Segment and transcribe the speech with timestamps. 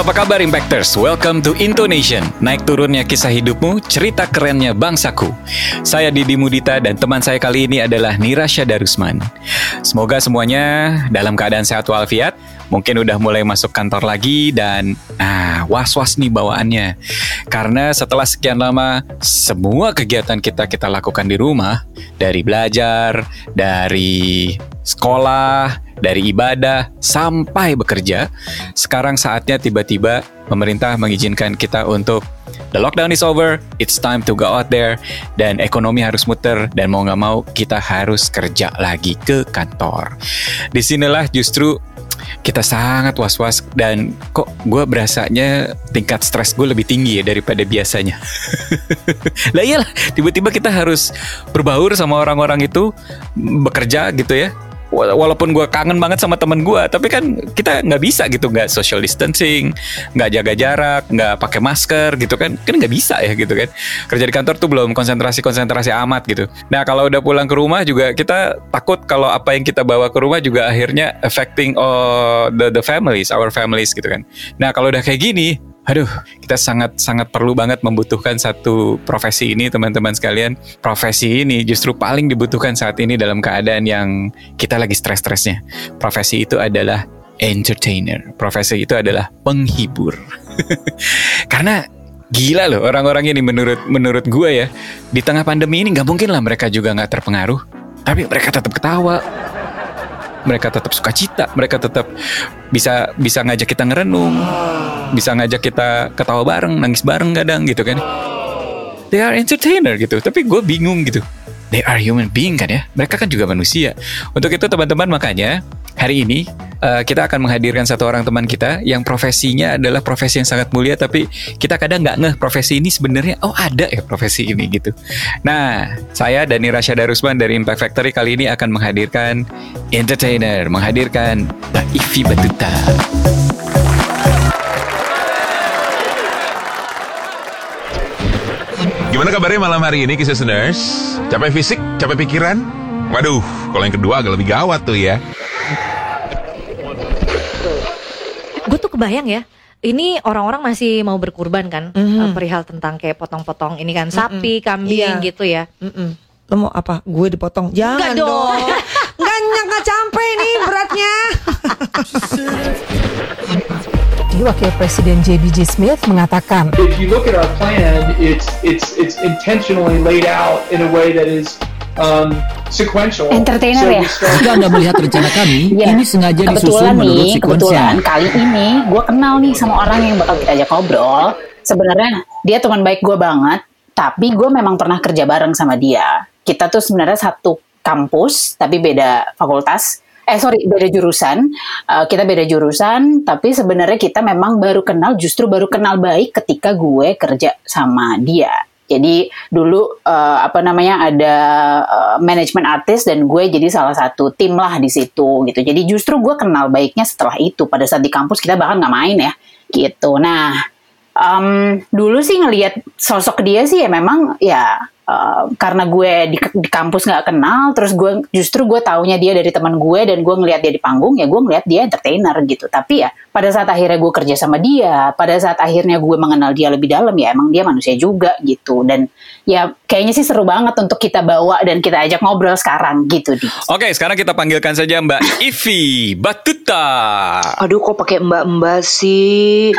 [0.00, 0.96] Apa kabar Impactors?
[0.96, 2.24] Welcome to Intonation.
[2.40, 5.28] Naik turunnya kisah hidupmu, cerita kerennya bangsaku.
[5.84, 9.20] Saya Didi Mudita dan teman saya kali ini adalah Nirasya Darusman.
[9.84, 12.32] Semoga semuanya dalam keadaan sehat walafiat.
[12.72, 16.96] Mungkin udah mulai masuk kantor lagi dan ah, was-was nih bawaannya.
[17.52, 21.84] Karena setelah sekian lama semua kegiatan kita kita lakukan di rumah,
[22.16, 28.28] dari belajar, dari sekolah, dari ibadah sampai bekerja,
[28.74, 32.26] sekarang saatnya tiba-tiba pemerintah mengizinkan kita untuk
[32.74, 34.98] the lockdown is over, it's time to go out there,
[35.38, 40.18] dan ekonomi harus muter, dan mau nggak mau kita harus kerja lagi ke kantor.
[40.74, 41.78] Di sinilah justru
[42.40, 48.16] kita sangat was-was dan kok gue berasanya tingkat stres gue lebih tinggi ya daripada biasanya.
[49.56, 51.12] lah iyalah, tiba-tiba kita harus
[51.52, 52.92] berbaur sama orang-orang itu
[53.36, 54.52] bekerja gitu ya
[54.90, 58.98] walaupun gue kangen banget sama temen gue tapi kan kita nggak bisa gitu nggak social
[58.98, 59.70] distancing
[60.18, 63.68] nggak jaga jarak nggak pakai masker gitu kan kan nggak bisa ya gitu kan.
[64.10, 66.44] Kerja di kantor tuh belum konsentrasi konsentrasi amat gitu.
[66.68, 70.18] Nah kalau udah pulang ke rumah juga kita takut kalau apa yang kita bawa ke
[70.18, 74.26] rumah juga akhirnya affecting all the the families our families gitu kan.
[74.58, 76.08] Nah kalau udah kayak gini aduh
[76.44, 80.54] kita sangat sangat perlu banget membutuhkan satu profesi ini teman-teman sekalian.
[80.78, 84.08] Profesi ini justru paling dibutuhkan saat ini dalam keadaan yang
[84.60, 85.64] kita lagi stres-stresnya.
[85.96, 87.04] Profesi itu adalah
[87.40, 88.36] entertainer.
[88.36, 90.14] Profesi itu adalah penghibur.
[91.52, 91.82] Karena
[92.30, 94.66] gila loh orang-orang ini menurut menurut gue ya.
[95.10, 97.60] Di tengah pandemi ini nggak mungkin lah mereka juga nggak terpengaruh.
[98.04, 99.20] Tapi mereka tetap ketawa
[100.48, 102.08] mereka tetap suka cita mereka tetap
[102.70, 104.36] bisa bisa ngajak kita ngerenung
[105.10, 107.98] bisa ngajak kita ketawa bareng nangis bareng kadang gitu kan.
[109.10, 111.18] They are entertainer gitu tapi gue bingung gitu.
[111.70, 112.86] They are human being kan ya?
[112.98, 113.94] Mereka kan juga manusia.
[114.34, 115.62] Untuk itu teman-teman makanya
[115.96, 116.46] hari ini
[116.82, 120.96] uh, kita akan menghadirkan satu orang teman kita yang profesinya adalah profesi yang sangat mulia
[120.96, 124.90] tapi kita kadang nggak ngeh profesi ini sebenarnya oh ada ya profesi ini gitu.
[125.46, 129.44] Nah, saya Dani Rasya Darusman dari Impact Factory kali ini akan menghadirkan
[129.94, 132.74] entertainer, menghadirkan Mbak Ivi Batuta.
[139.10, 140.38] Gimana kabarnya malam hari ini kisah?
[141.28, 142.62] Capek fisik, capek pikiran?
[143.10, 143.42] Waduh,
[143.74, 145.18] kalau yang kedua agak lebih gawat tuh ya.
[148.70, 149.42] Gue tuh kebayang ya
[149.80, 152.36] ini orang-orang masih mau berkurban kan mm-hmm.
[152.36, 154.66] perihal tentang kayak potong-potong ini kan sapi, mm -mm.
[154.68, 155.24] kambing iya.
[155.24, 155.64] gitu ya.
[155.80, 156.08] Mm -mm.
[156.52, 157.00] Lo mau apa?
[157.08, 157.72] Gue dipotong?
[157.72, 158.60] Jangan Enggak dong.
[159.16, 161.14] Enggak nyangka capek nih beratnya.
[164.40, 170.00] Wakil Presiden JBJ Smith mengatakan, If you look at our plan, it's it's it's intentionally
[170.00, 171.60] laid out in a way that is
[171.98, 172.28] um,
[172.70, 173.26] sequential.
[173.32, 174.30] Entertainer so ya.
[174.38, 175.86] Jika anda melihat rencana kami, ya.
[175.90, 180.16] ini sengaja kebetulan disusun nih, menurut Kebetulan kali ini gue kenal nih sama orang yang
[180.20, 181.26] bakal kita ajak ngobrol.
[181.60, 182.10] Sebenarnya
[182.46, 183.60] dia teman baik gue banget,
[183.92, 186.24] tapi gue memang pernah kerja bareng sama dia.
[186.40, 190.00] Kita tuh sebenarnya satu kampus, tapi beda fakultas.
[190.24, 191.50] Eh sorry, beda jurusan.
[191.90, 196.70] Uh, kita beda jurusan, tapi sebenarnya kita memang baru kenal, justru baru kenal baik ketika
[196.70, 201.34] gue kerja sama dia jadi dulu uh, apa namanya ada
[201.86, 205.60] uh, manajemen artis dan gue jadi salah satu tim lah di situ gitu.
[205.62, 207.70] Jadi justru gue kenal baiknya setelah itu.
[207.70, 209.32] Pada saat di kampus kita bahkan nggak main ya
[209.70, 210.18] gitu.
[210.18, 210.58] Nah
[211.14, 216.68] um, dulu sih ngelihat sosok dia sih ya memang ya Uh, karena gue di, di
[216.70, 220.62] kampus nggak kenal, terus gue justru gue taunya dia dari teman gue dan gue ngeliat
[220.62, 222.70] dia di panggung ya gue ngeliat dia entertainer gitu.
[222.70, 226.70] Tapi ya pada saat akhirnya gue kerja sama dia, pada saat akhirnya gue mengenal dia
[226.70, 228.86] lebih dalam ya emang dia manusia juga gitu.
[228.86, 229.10] Dan
[229.42, 233.50] ya kayaknya sih seru banget untuk kita bawa dan kita ajak ngobrol sekarang gitu di.
[233.66, 236.86] Oke, sekarang kita panggilkan saja Mbak Ivi Batuta.
[237.58, 239.74] Aduh kok pakai mbak-mbak sih?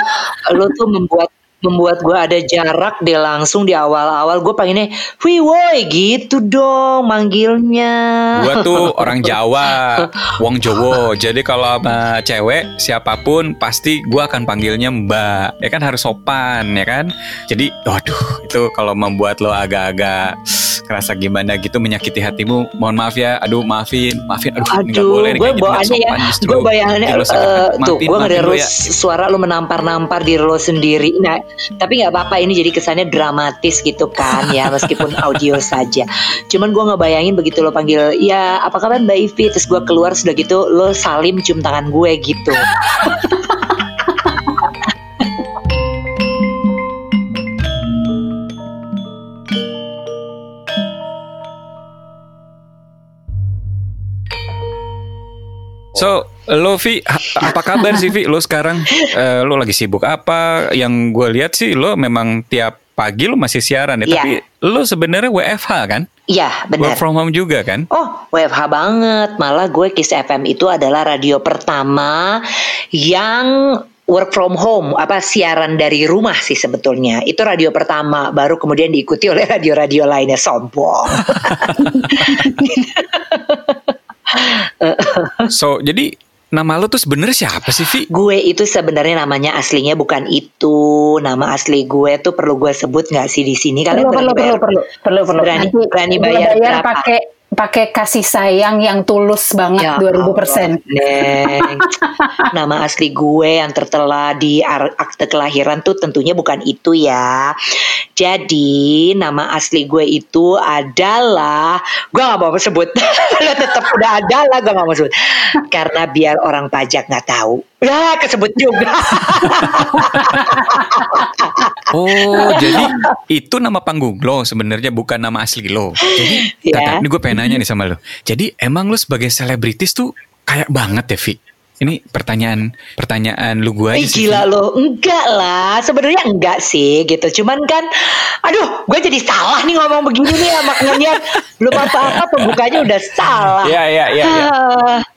[0.52, 1.32] Lo tuh membuat
[1.62, 4.42] membuat gue ada jarak deh langsung di awal-awal.
[4.42, 4.90] Gue pengennya
[5.22, 7.94] wih woi gitu dong manggilnya.
[8.42, 10.10] Gue tuh orang Jawa
[10.42, 15.62] wong Jowo jadi kalau sama cewek siapa pun pasti gue akan panggilnya mbak.
[15.62, 17.06] Ya kan harus sopan ya kan?
[17.46, 20.42] Jadi waduh itu kalau membuat lo agak-agak
[20.90, 23.38] kerasa gimana gitu menyakiti hatimu mohon maaf ya.
[23.38, 24.58] Aduh maafin maafin.
[24.58, 28.68] Aduh, aduh nggak boleh gue bawaannya ya gue bayangannya uh, tuh gue ngedenger ya.
[28.68, 31.22] suara lo menampar-nampar diri lo sendiri.
[31.22, 36.06] Nah tapi nggak apa-apa ini jadi kesannya dramatis gitu kan ya meskipun audio saja.
[36.50, 39.52] Cuman gue ngebayangin begitu lo panggil ya apa kabar mbak Ivi?
[39.52, 42.54] Terus gue keluar sudah gitu lo salim cium tangan gue gitu
[56.02, 56.98] So lo Vi,
[57.38, 58.26] apa kabar sih Vi?
[58.26, 58.82] Lo sekarang
[59.14, 60.74] uh, lo lagi sibuk apa?
[60.74, 64.14] Yang gue lihat sih lo memang tiap pagi lo masih siaran ya, yeah.
[64.18, 64.32] tapi
[64.66, 66.10] lo sebenarnya WFH kan?
[66.26, 66.98] Iya benar.
[66.98, 67.86] Work from home juga kan?
[67.94, 69.30] Oh WFH banget.
[69.38, 72.42] Malah gue Kiss FM itu adalah radio pertama
[72.90, 73.78] yang
[74.10, 79.32] work from home apa siaran dari rumah sih sebetulnya itu radio pertama baru kemudian diikuti
[79.32, 81.08] oleh radio-radio lainnya sombong
[85.50, 86.16] so jadi
[86.52, 88.12] Nama lo tuh sebenarnya siapa sih, Vi?
[88.12, 91.16] Gue itu sebenarnya namanya aslinya bukan itu.
[91.24, 93.88] Nama asli gue tuh perlu gue sebut nggak sih di sini?
[93.88, 96.92] Kalian perlu, perlu, perlu, perlu, perlu, Berani, Nanti berani bayar, bayar berapa?
[96.92, 97.20] pakai
[97.52, 100.70] pakai kasih sayang yang tulus banget ya, 2000 persen.
[102.58, 107.52] Nama asli gue yang tertera di akte kelahiran tuh tentunya bukan itu ya.
[108.12, 111.82] Jadi nama asli gue itu adalah
[112.14, 112.92] gue gak mau sebut.
[113.62, 115.14] tetap udah adalah gue gak mau sebut.
[115.74, 117.66] Karena biar orang pajak nggak tahu.
[117.82, 118.94] Ya kesebut juga.
[121.98, 122.84] oh jadi
[123.26, 125.90] itu nama panggung lo sebenarnya bukan nama asli lo.
[125.98, 127.02] Jadi yeah.
[127.02, 127.98] ini gue pengen nanya nih sama lo.
[128.22, 130.14] Jadi emang lo sebagai selebritis tuh
[130.46, 131.36] kayak banget ya Vi?
[131.82, 134.30] Ini pertanyaan pertanyaan lu gua aja sih.
[134.30, 135.82] Gila lo, enggak lah.
[135.82, 137.42] Sebenarnya enggak sih gitu.
[137.42, 137.82] Cuman kan
[138.46, 141.18] aduh, gue jadi salah nih ngomong begini nih makanya
[141.58, 143.66] belum apa-apa pembukanya udah salah.
[143.66, 144.50] Iya, iya, iya, iya.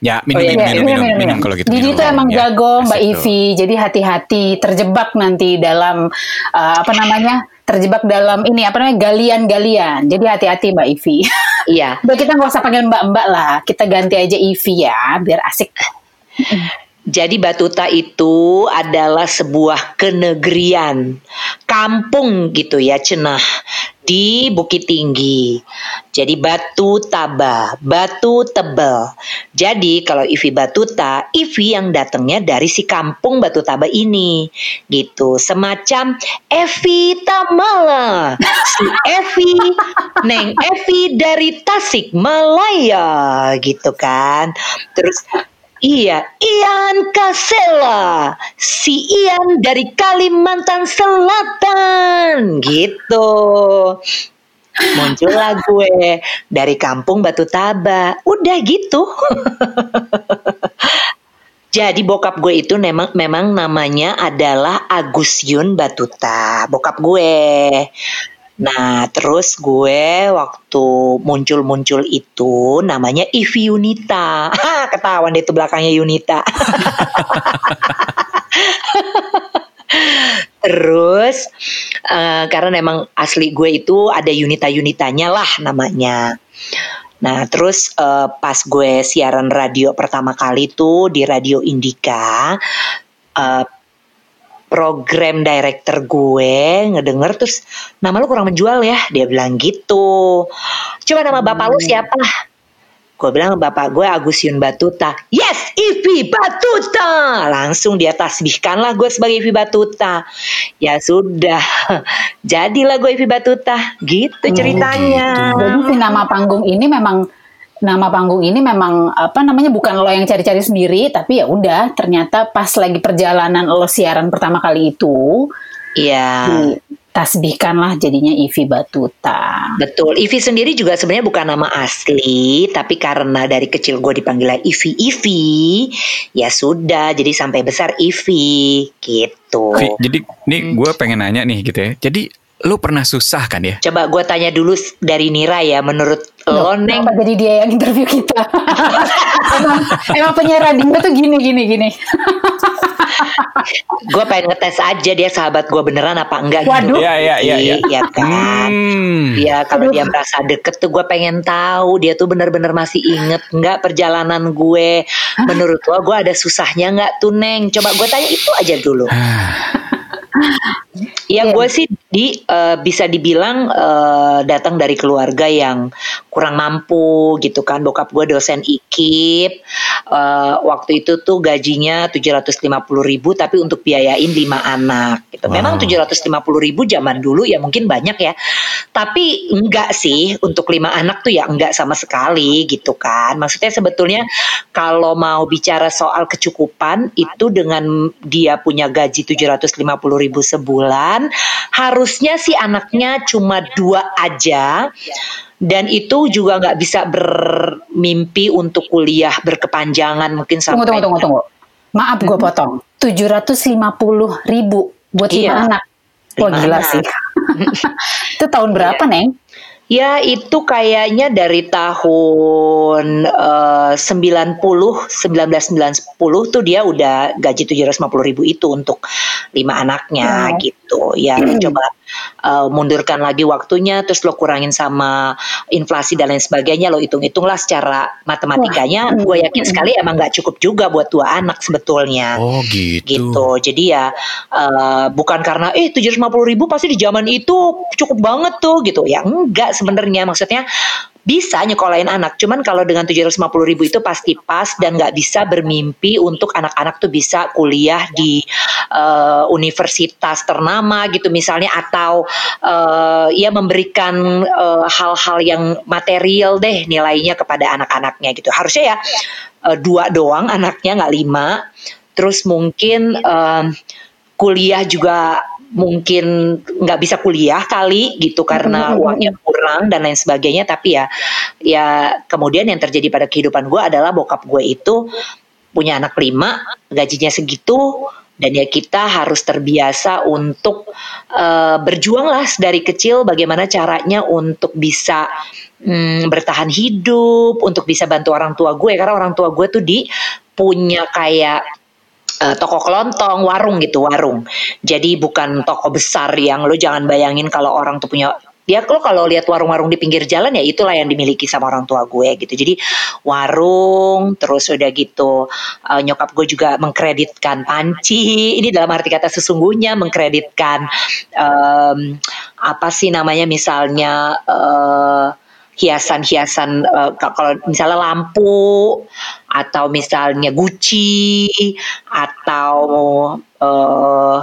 [0.01, 1.69] Ya, minum, oh, iya, minum, minum, minum, minum, minum, kalau gitu.
[1.69, 3.41] Jadi itu emang ya, jago Mbak Ivi.
[3.53, 6.09] Jadi hati-hati terjebak nanti dalam
[6.49, 7.45] uh, apa namanya?
[7.65, 10.05] Terjebak dalam ini apa namanya galian-galian.
[10.05, 11.17] Jadi hati-hati Mbak Ivi.
[11.65, 11.97] Iya.
[12.05, 13.53] Udah kita nggak usah panggil Mbak-mbak lah.
[13.65, 15.73] Kita ganti aja Ivi ya, biar asik.
[17.05, 21.21] Jadi Batuta itu adalah sebuah kenegerian,
[21.69, 23.41] kampung gitu ya, cenah
[24.05, 25.59] di Bukit Tinggi.
[26.13, 29.11] Jadi Batu Taba, Batu Tebel.
[29.51, 34.47] Jadi kalau Ivi Batuta, Ivi yang datangnya dari si kampung Batu Taba ini.
[34.87, 36.15] Gitu, semacam
[36.47, 38.37] Evi Tamala.
[38.39, 39.53] Si Evi,
[40.23, 44.55] Neng Evi dari Tasik Malaya gitu kan.
[44.95, 45.25] Terus
[45.85, 53.29] Iya, Ian Kasela, si Ian dari Kalimantan Selatan, gitu.
[54.97, 59.05] Muncullah gue dari kampung Batu Taba, udah gitu.
[61.75, 67.85] Jadi bokap gue itu memang memang namanya adalah Agus Yun Batuta, bokap gue.
[68.55, 70.85] Nah, terus gue waktu
[71.19, 74.47] muncul-muncul itu namanya Ivi Yunita.
[74.93, 76.39] Ketahuan deh itu belakangnya Yunita.
[80.65, 81.45] terus
[82.09, 86.39] uh, karena memang asli gue itu ada Yunita-Yunitanya lah namanya.
[87.19, 92.55] Nah, terus uh, pas gue siaran radio pertama kali tuh di Radio Indika,
[93.35, 93.63] uh,
[94.75, 97.63] program director gue ngedenger terus
[98.03, 98.99] nama lu kurang menjual ya?
[99.07, 100.43] Dia bilang gitu.
[101.07, 101.87] Coba nama bapak lu hmm.
[101.87, 102.19] siapa?
[103.15, 105.15] Gue bilang bapak gue Agus Yun Batuta.
[105.31, 107.47] Yes Ivi Batuta!
[107.47, 110.27] Langsung dia tasbihkan lah gue sebagai Ivi Batuta.
[110.83, 111.63] Ya sudah
[112.51, 113.95] jadilah gue Ivi Batuta.
[114.03, 115.55] Gitu oh, ceritanya.
[115.55, 115.63] gitu.
[115.63, 117.31] jadi si nama panggung ini memang
[117.83, 122.47] nama panggung ini memang apa namanya bukan lo yang cari-cari sendiri tapi ya udah ternyata
[122.47, 125.51] pas lagi perjalanan lo siaran pertama kali itu
[125.95, 126.27] Iya.
[127.15, 129.71] Tasbihkan lah jadinya Ivi Batuta.
[129.79, 130.19] Betul.
[130.19, 135.87] Ivi sendiri juga sebenarnya bukan nama asli, tapi karena dari kecil gue dipanggil Ivi Ivi,
[136.35, 137.15] ya sudah.
[137.15, 139.79] Jadi sampai besar Ivi gitu.
[139.79, 141.91] jadi nih gue pengen nanya nih gitu ya.
[141.95, 142.27] Jadi
[142.65, 143.77] lu pernah susah kan ya?
[143.77, 147.05] Coba gue tanya dulu dari Nira ya, menurut lo Neng.
[147.05, 148.41] jadi dia yang interview kita?
[149.57, 149.81] emang,
[150.13, 151.89] emang penyiar radio tuh gini gini gini.
[154.05, 156.97] gue pengen ngetes aja dia sahabat gue beneran apa enggak Waduh.
[156.97, 157.05] gitu.
[157.05, 157.55] Iya iya iya.
[157.57, 158.69] Iya ya kan.
[159.37, 159.67] Iya hmm.
[159.69, 164.53] kalau dia merasa deket tuh gue pengen tahu dia tuh bener-bener masih inget nggak perjalanan
[164.53, 165.05] gue.
[165.45, 167.69] Menurut lo gue ada susahnya nggak tuh Neng?
[167.69, 169.05] Coba gue tanya itu aja dulu.
[171.25, 171.45] Ya yeah.
[171.49, 175.89] gue sih di uh, bisa dibilang uh, datang dari keluarga yang
[176.29, 177.81] kurang mampu gitu kan.
[177.81, 179.65] Bokap gue dosen IKIP.
[180.05, 182.61] Uh, waktu itu tuh gajinya 750
[183.01, 185.49] ribu tapi untuk biayain lima anak gitu.
[185.49, 185.55] Wow.
[185.57, 186.29] Memang 750
[186.61, 188.37] ribu zaman dulu ya mungkin banyak ya.
[188.93, 193.41] Tapi enggak sih untuk lima anak tuh ya enggak sama sekali gitu kan.
[193.41, 194.21] Maksudnya sebetulnya
[194.69, 199.81] kalau mau bicara soal kecukupan itu dengan dia punya gaji 750
[200.21, 200.41] ribu ribu
[200.85, 201.33] sebulan
[201.73, 204.93] harusnya si anaknya cuma dua aja.
[205.55, 211.41] Dan itu juga nggak bisa bermimpi untuk kuliah berkepanjangan mungkin sampai tunggu tunggu tunggu.
[211.95, 212.83] Maaf gue potong.
[212.99, 215.55] tujuh ratus lima puluh ribu buat iya.
[215.55, 215.83] lima anak.
[216.35, 216.99] Wah gila sih.
[218.35, 219.11] itu tahun berapa iya.
[219.15, 219.27] neng
[219.85, 228.65] Ya itu kayaknya dari tahun uh, 90 1990 tuh dia udah gaji 750 ribu itu
[228.73, 229.05] untuk
[229.53, 230.57] lima anaknya hmm.
[230.57, 231.61] gitu ya hmm.
[231.61, 231.85] coba
[232.45, 235.35] uh, mundurkan lagi waktunya terus lo kurangin sama
[235.71, 239.15] inflasi dan lain sebagainya lo hitung-hitunglah secara matematikanya.
[239.19, 239.69] Gue yakin hmm.
[239.69, 242.37] sekali emang nggak cukup juga buat dua anak sebetulnya.
[242.39, 243.05] Oh gitu.
[243.05, 243.47] Gitu.
[243.71, 244.11] Jadi ya
[244.53, 249.03] uh, bukan karena eh 750 ribu pasti di zaman itu cukup banget tuh gitu.
[249.05, 250.27] Ya enggak sebenarnya.
[250.27, 250.65] Maksudnya
[251.25, 256.21] bisa nyekolahin anak cuman kalau dengan 750 ribu itu pasti pas dan nggak bisa bermimpi
[256.21, 258.45] untuk anak-anak tuh bisa kuliah di
[258.93, 262.29] uh, universitas ternama gitu misalnya atau
[262.61, 264.45] uh, ya memberikan
[264.85, 268.49] hal hal-hal yang material deh nilainya kepada anak-anaknya gitu.
[268.51, 268.97] Harusnya ya
[269.69, 271.47] uh, dua doang anaknya nggak lima.
[272.15, 273.71] Terus mungkin uh,
[274.35, 275.39] kuliah juga
[275.73, 280.67] mungkin nggak bisa kuliah kali gitu karena uangnya kurang dan lain sebagainya.
[280.67, 281.05] Tapi ya
[281.61, 281.85] ya
[282.29, 285.09] kemudian yang terjadi pada kehidupan gue adalah bokap gue itu
[285.75, 290.91] punya anak lima gajinya segitu dan ya kita harus terbiasa untuk
[291.31, 295.27] uh, berjuang lah dari kecil bagaimana caranya untuk bisa
[295.79, 298.91] hmm, bertahan hidup untuk bisa bantu orang tua gue.
[298.99, 300.03] Karena orang tua gue tuh di
[300.51, 301.63] punya kayak
[302.41, 304.43] uh, toko kelontong, warung gitu, warung.
[304.81, 309.29] Jadi bukan toko besar yang lo jangan bayangin kalau orang tuh punya dia lo kalau
[309.29, 312.73] lihat warung-warung di pinggir jalan ya itulah yang dimiliki sama orang tua gue gitu jadi
[313.21, 315.45] warung terus udah gitu
[315.85, 320.89] uh, nyokap gue juga mengkreditkan panci ini dalam arti kata sesungguhnya mengkreditkan
[321.37, 322.17] um,
[322.57, 325.29] apa sih namanya misalnya uh,
[325.77, 329.03] hiasan-hiasan uh, kalau misalnya lampu
[329.55, 331.71] atau misalnya Gucci
[332.11, 332.75] atau
[333.39, 334.39] uh,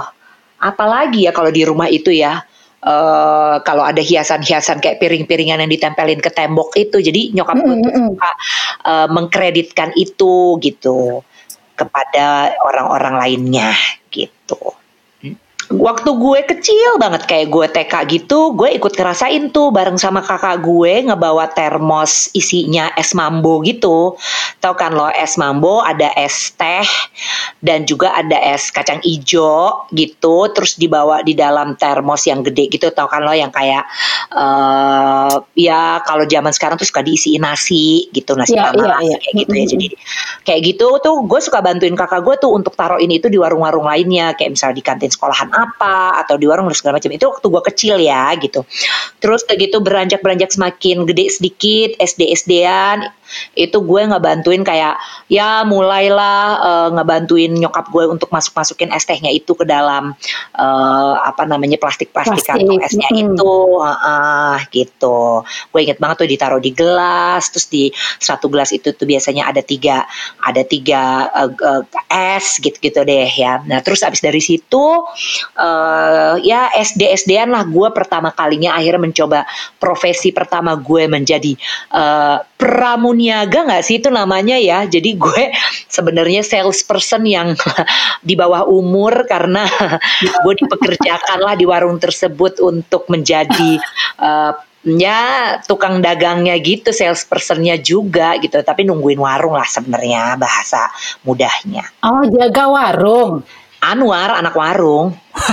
[0.57, 2.41] apa lagi ya kalau di rumah itu ya
[2.81, 8.07] uh, kalau ada hiasan-hiasan kayak piring-piringan yang ditempelin ke tembok itu jadi nyokap mm -hmm.
[8.09, 8.31] suka
[8.89, 11.21] uh, mengkreditkan itu gitu
[11.77, 13.77] kepada orang-orang lainnya
[14.09, 14.72] gitu
[15.79, 20.61] waktu gue kecil banget kayak gue TK gitu, gue ikut ngerasain tuh bareng sama kakak
[20.61, 24.17] gue ngebawa termos isinya es mambo gitu.
[24.61, 26.85] Tahu kan lo es mambo ada es teh
[27.59, 32.93] dan juga ada es kacang ijo gitu, terus dibawa di dalam termos yang gede gitu.
[32.93, 33.83] Tahu kan lo yang kayak
[34.35, 39.19] uh, ya kalau zaman sekarang tuh suka diisi nasi gitu, nasi yeah, panas yeah, yeah.
[39.19, 39.65] kayak gitu ya.
[39.75, 39.87] Jadi
[40.43, 43.87] kayak gitu tuh gue suka bantuin kakak gue tuh untuk taruh ini itu di warung-warung
[43.87, 47.11] lainnya kayak misalnya di kantin sekolahan apa atau di warung dan segala macam.
[47.15, 48.67] Itu waktu gue kecil ya gitu.
[49.23, 53.07] Terus kayak gitu beranjak beranjak semakin gede sedikit SD SDan
[53.53, 54.97] itu gue ngebantuin kayak
[55.29, 60.13] ya mulailah uh, ngebantuin nyokap gue untuk masuk masukin es tehnya itu ke dalam
[60.57, 63.21] uh, apa namanya plastik plastik kantong esnya hmm.
[63.21, 63.53] itu.
[63.79, 65.43] Uh, uh, gitu.
[65.73, 67.89] Gue inget banget tuh ditaruh di gelas terus di
[68.19, 70.05] satu gelas itu tuh biasanya ada tiga
[70.41, 73.61] ada tiga uh, uh, es gitu gitu deh ya.
[73.65, 74.85] Nah terus abis dari situ
[75.57, 79.39] uh, ya SD SDan lah gue pertama kalinya akhirnya mencoba
[79.77, 81.53] profesi pertama gue menjadi
[81.93, 84.87] uh, pramuniaga nggak sih itu namanya ya?
[84.87, 85.51] Jadi gue
[85.91, 87.59] sebenarnya salesperson yang
[88.27, 89.67] di bawah umur karena
[90.47, 93.83] gue dipekerjakan lah di warung tersebut untuk menjadi
[94.23, 94.55] uh,
[94.87, 95.19] ya
[95.67, 98.55] tukang dagangnya gitu salespersonnya juga gitu.
[98.63, 100.87] Tapi nungguin warung lah sebenarnya bahasa
[101.27, 101.83] mudahnya.
[102.07, 103.43] Oh jaga warung?
[103.83, 105.11] Anwar anak warung.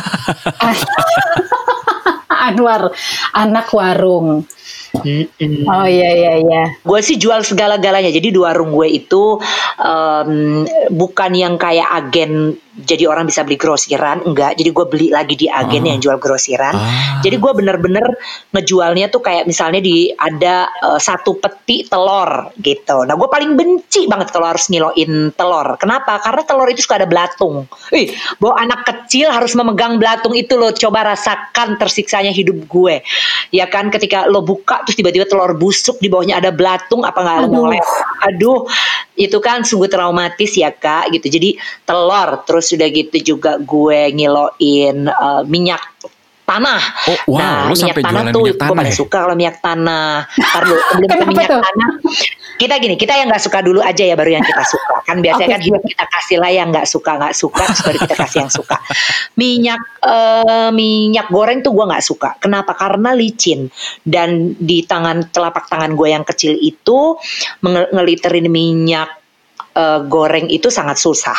[2.47, 2.95] Anwar
[3.35, 4.47] anak warung.
[4.91, 5.65] Mm-mm.
[5.71, 6.63] Oh iya iya iya.
[6.83, 8.11] Gue sih jual segala-galanya.
[8.11, 9.39] Jadi di warung gue itu
[9.79, 14.23] um, bukan yang kayak agen jadi orang bisa beli grosiran?
[14.23, 14.55] Enggak.
[14.55, 15.89] Jadi gue beli lagi di agen oh.
[15.91, 16.75] yang jual grosiran.
[16.75, 17.19] Ah.
[17.25, 18.07] jadi gue bener-bener
[18.55, 23.03] ngejualnya tuh kayak misalnya di ada uh, satu peti telur gitu.
[23.03, 25.75] Nah gue paling benci banget kalau harus ngiloin telur.
[25.83, 26.23] Kenapa?
[26.23, 27.67] Karena telur itu suka ada belatung.
[27.91, 33.03] Ih bawa anak kecil harus memegang belatung itu lo coba rasakan tersiksanya hidup gue.
[33.50, 33.91] Ya kan?
[33.91, 37.39] Ketika lo buka terus tiba-tiba telur busuk di bawahnya ada belatung apa nggak?
[37.50, 37.67] Aduh.
[38.21, 38.59] aduh
[39.21, 41.29] itu kan sungguh traumatis ya kak gitu.
[41.29, 45.83] Jadi telur terus sudah gitu juga gue ngiloin uh, minyak
[46.50, 46.83] tanah.
[47.07, 48.99] Oh, wow, nah, minyak tanah tuh gue paling ya?
[48.99, 50.26] suka kalau minyak tanah.
[50.35, 51.90] Taruh sebelum minyak tanah.
[52.59, 55.00] kita gini, kita yang nggak suka dulu aja ya baru yang kita suka.
[55.07, 55.57] Kan biasanya okay.
[55.57, 58.76] kan hidup kita kasih lah yang nggak suka nggak suka, baru kita kasih yang suka.
[59.38, 62.37] Minyak uh, minyak goreng tuh gue nggak suka.
[62.43, 62.75] Kenapa?
[62.75, 63.71] Karena licin
[64.02, 67.14] dan di tangan telapak tangan gue yang kecil itu
[67.64, 69.20] ngeliterin minyak
[69.75, 71.39] uh, goreng itu sangat susah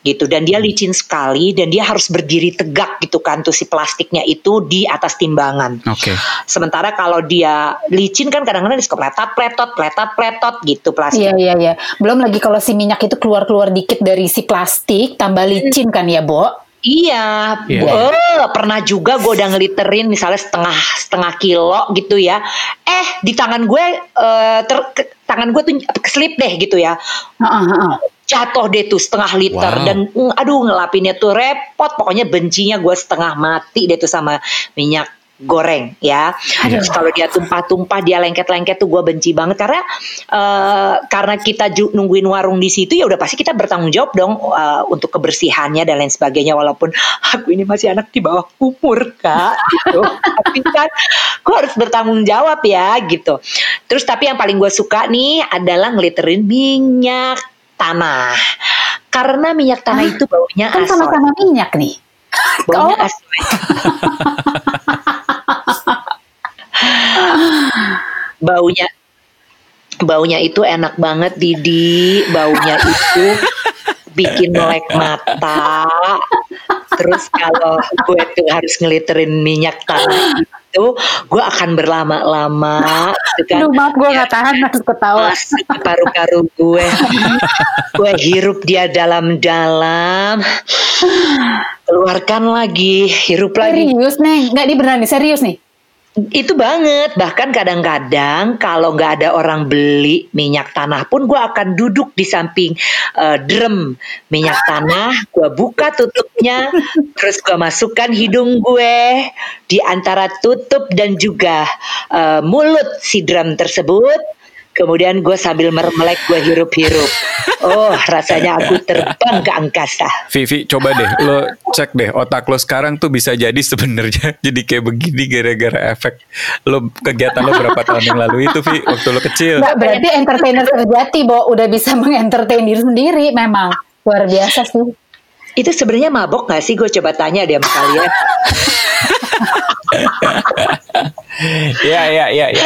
[0.00, 4.24] gitu dan dia licin sekali dan dia harus berdiri tegak gitu kan tuh si plastiknya
[4.24, 5.84] itu di atas timbangan.
[5.88, 6.12] Oke.
[6.12, 6.16] Okay.
[6.48, 11.24] Sementara kalau dia licin kan kadang-kadang suka pletot pletot pletot pletot gitu plastik.
[11.24, 11.72] Iya iya iya.
[12.00, 16.24] Belum lagi kalau si minyak itu keluar-keluar dikit dari si plastik tambah licin kan ya,
[16.24, 16.64] Bo?
[16.84, 18.12] Iya, yeah.
[18.44, 22.44] oh, pernah juga gue udah ngeliterin misalnya setengah setengah kilo gitu ya.
[22.84, 25.02] Eh di tangan gue, uh, ter, ke,
[25.34, 26.94] tangan gue tuh keslip deh gitu ya.
[27.42, 27.94] Uh, uh, uh.
[28.24, 29.84] Jatuh deh tuh setengah liter wow.
[29.84, 31.90] dan mm, aduh ngelapinnya tuh repot.
[31.98, 34.38] Pokoknya bencinya gue setengah mati deh tuh sama
[34.78, 35.10] minyak
[35.42, 36.30] goreng ya.
[36.62, 39.82] Terus kalau dia tumpah-tumpah, dia lengket-lengket tuh gue benci banget karena
[40.30, 44.86] uh, karena kita nungguin warung di situ ya udah pasti kita bertanggung jawab dong uh,
[44.86, 46.94] untuk kebersihannya dan lain sebagainya walaupun
[47.34, 50.00] aku ini masih anak di bawah umur kak gitu.
[50.38, 50.88] tapi kan
[51.42, 53.42] gue harus bertanggung jawab ya gitu.
[53.90, 57.42] Terus tapi yang paling gue suka nih adalah ngeliterin minyak
[57.74, 58.38] tanah.
[59.10, 60.14] Karena minyak tanah Hah?
[60.14, 61.98] itu baunya kan sama-sama minyak nih.
[62.66, 63.10] Baunya oh.
[68.42, 68.86] baunya
[70.02, 72.26] baunya itu enak banget Didi.
[72.34, 73.26] Baunya itu
[74.14, 75.86] bikin melek mata.
[76.94, 80.38] Terus kalau gue tuh harus ngeliterin minyak tanah
[80.74, 80.94] itu
[81.30, 83.58] gue akan berlama-lama gitu kan.
[83.66, 85.30] Duh, maaf gue gak tahan harus ketawa.
[85.82, 86.86] Paru-paru gue.
[87.98, 90.42] Gue hirup dia dalam-dalam.
[91.84, 93.90] Keluarkan lagi hirup lagi.
[93.90, 95.58] Serius nih nggak di beneran nih serius nih
[96.14, 97.18] itu banget.
[97.18, 102.72] Bahkan kadang-kadang kalau nggak ada orang beli minyak tanah pun gue akan duduk di samping
[103.18, 103.98] uh, drum
[104.30, 105.10] minyak tanah.
[105.34, 106.70] Gue buka tutupnya,
[107.18, 109.26] terus gue masukkan hidung gue
[109.66, 111.66] di antara tutup dan juga
[112.14, 114.43] uh, mulut si drum tersebut
[114.74, 117.10] Kemudian gue sambil mermelek gue hirup-hirup.
[117.62, 120.10] Oh rasanya aku terbang ke angkasa.
[120.34, 121.38] Vivi coba deh lo
[121.70, 126.20] cek deh otak lo sekarang tuh bisa jadi sebenarnya jadi kayak begini gara-gara efek
[126.66, 129.56] lo kegiatan lo berapa tahun yang lalu itu Vi waktu lo kecil.
[129.62, 133.72] Nggak, berarti entertainer sejati Bo udah bisa mengentertain diri sendiri memang
[134.04, 134.90] luar biasa sih.
[135.54, 136.74] Itu sebenarnya mabok gak sih?
[136.74, 138.10] Gue coba tanya dia sama kalian.
[141.84, 142.46] Iya iya iya.
[142.52, 142.62] Ya.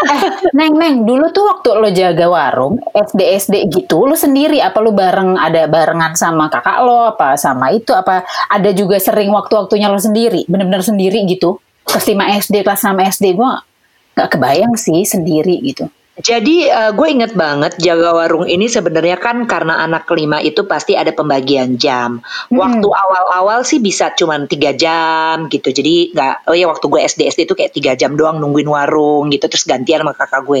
[0.00, 0.22] Eh,
[0.56, 4.90] neng neng, dulu tuh waktu lo jaga warung SD SD gitu, lo sendiri apa lo
[4.90, 10.00] bareng ada barengan sama kakak lo apa sama itu apa ada juga sering waktu-waktunya lo
[10.00, 11.60] sendiri, bener-bener sendiri gitu.
[11.84, 13.50] Kelas 5 SD, kelas 6 SD gue
[14.16, 15.86] gak kebayang sih sendiri gitu.
[16.20, 20.92] Jadi uh, gue inget banget jaga warung ini sebenarnya kan karena anak kelima itu pasti
[20.92, 22.20] ada pembagian jam.
[22.20, 22.56] Hmm.
[22.56, 25.72] Waktu awal-awal sih bisa cuma tiga jam gitu.
[25.72, 29.32] Jadi nggak, oh ya waktu gue SD SD itu kayak tiga jam doang nungguin warung
[29.32, 29.48] gitu.
[29.48, 30.60] Terus gantian sama kakak gue.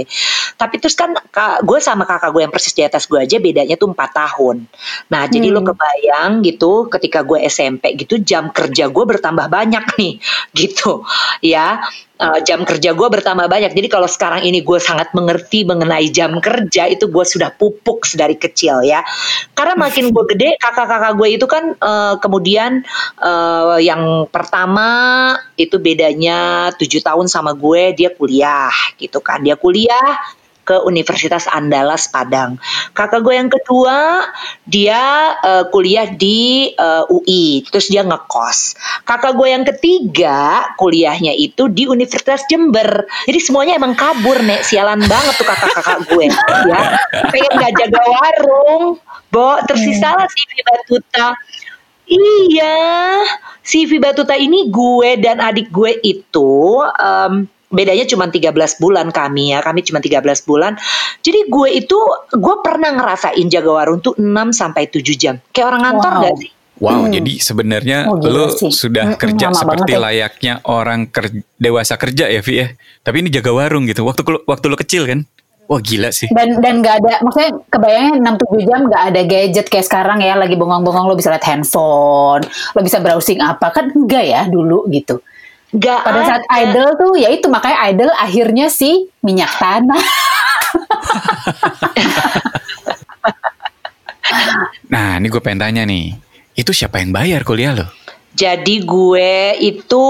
[0.56, 3.76] Tapi terus kan kak, gue sama kakak gue yang persis di atas gue aja bedanya
[3.76, 4.64] tuh empat tahun.
[5.12, 5.32] Nah hmm.
[5.32, 10.12] jadi lo kebayang gitu ketika gue SMP gitu jam kerja gue bertambah banyak nih
[10.60, 11.04] gitu
[11.44, 11.84] ya
[12.20, 13.72] uh, jam kerja gue bertambah banyak.
[13.72, 18.36] Jadi kalau sekarang ini gue sangat mengerti mengenai jam kerja itu gue sudah pupuk sedari
[18.36, 19.00] kecil ya.
[19.56, 22.84] Karena makin gue gede, kakak-kakak gue itu kan uh, kemudian
[23.18, 24.88] uh, yang pertama
[25.56, 29.40] itu bedanya tujuh tahun sama gue, dia kuliah gitu kan.
[29.40, 30.38] Dia kuliah
[30.70, 32.54] ke Universitas Andalas Padang.
[32.94, 34.22] Kakak gue yang kedua
[34.62, 38.78] dia uh, kuliah di uh, eh, UI, terus dia ngekos.
[39.02, 43.02] Kakak gue yang ketiga kuliahnya itu di Universitas Jember.
[43.26, 46.30] Jadi semuanya emang kabur nek, sialan banget tuh kakak-kakak gue
[46.70, 46.80] ya.
[47.34, 48.84] Pengen gak jaga warung,
[49.34, 51.34] Bo, tersisalah si Batuta.
[52.10, 52.78] Iya,
[53.66, 58.50] si Batuta ini gue dan adik gue itu um, bedanya cuma 13
[58.82, 60.74] bulan kami ya kami cuma 13 bulan
[61.22, 61.98] jadi gue itu
[62.34, 66.22] gue pernah ngerasain jaga warung tuh 6 sampai 7 jam kayak orang ngantor wow.
[66.26, 67.12] gak sih Wow, hmm.
[67.12, 68.72] jadi sebenarnya oh, lo sih.
[68.72, 70.00] sudah hmm, kerja seperti ya.
[70.00, 71.28] layaknya orang ker
[71.60, 72.72] dewasa kerja ya, Vi ya.
[73.04, 74.00] Tapi ini jaga warung gitu.
[74.00, 75.28] Waktu waktu lo kecil kan?
[75.68, 76.32] Wah gila sih.
[76.32, 80.34] Dan dan nggak ada, maksudnya kebayangnya enam tujuh jam nggak ada gadget kayak sekarang ya,
[80.40, 85.20] lagi bengong-bengong lo bisa lihat handphone, lo bisa browsing apa kan enggak ya dulu gitu.
[85.70, 90.02] Gak Pada saat idol tuh ya itu makanya idol akhirnya si minyak tanah.
[94.92, 96.18] nah, ini gue pengen tanya nih.
[96.58, 97.86] Itu siapa yang bayar kuliah lo?
[98.34, 100.04] Jadi gue itu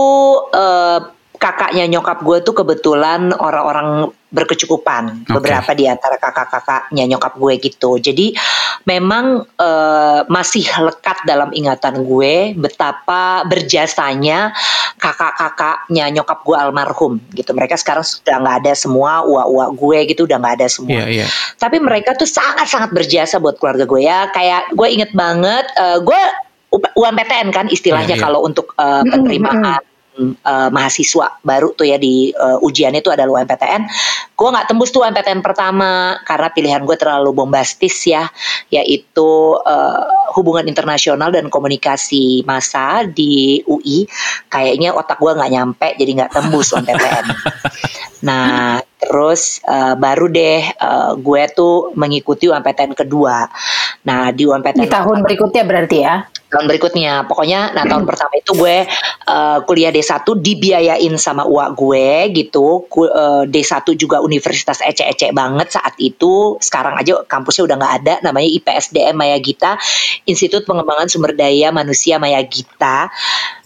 [0.49, 0.99] uh,
[1.37, 5.35] kakaknya nyokap gue tuh kebetulan orang-orang berkecukupan okay.
[5.35, 7.99] beberapa di antara kakak-kakaknya nyokap gue gitu.
[7.99, 8.33] Jadi
[8.87, 14.55] memang uh, masih lekat dalam ingatan gue betapa berjasanya
[15.03, 17.51] kakak-kakaknya nyokap gue almarhum gitu.
[17.51, 21.03] Mereka sekarang sudah nggak ada semua, uak-uak gue gitu udah nggak ada semua.
[21.05, 21.29] Yeah, yeah.
[21.59, 24.31] Tapi mereka tuh sangat-sangat berjasa buat keluarga gue ya.
[24.31, 26.21] Kayak gue inget banget, uh, gue
[26.71, 28.25] UMPTN kan istilahnya yeah, yeah.
[28.31, 29.83] kalau untuk uh, penerimaan
[30.21, 33.83] uh, mahasiswa baru tuh ya di uh, ujian itu ada UMPTN.
[34.37, 38.29] Gue nggak tembus tuh UMPTN pertama karena pilihan gue terlalu bombastis ya,
[38.69, 40.05] yaitu uh,
[40.37, 44.07] hubungan internasional dan komunikasi massa di UI.
[44.49, 47.27] Kayaknya otak gue nggak nyampe jadi nggak tembus UMPTN.
[48.21, 53.49] nah terus uh, baru deh uh, gue tuh mengikuti UMPTN kedua.
[54.05, 56.17] Nah di UMPTN di tahun berikutnya berarti ya?
[56.51, 57.25] Tahun berikutnya.
[57.31, 58.85] Pokoknya nah tahun pertama itu gue
[59.31, 62.85] uh, kuliah D1 dibiayain sama uak gue gitu.
[62.91, 66.59] Ku, uh, D1 juga universitas ece-ece banget saat itu.
[66.59, 69.79] Sekarang aja kampusnya udah nggak ada namanya IPSDM Maya Gita,
[70.27, 73.09] Institut Pengembangan Sumber Daya Manusia Maya Gita.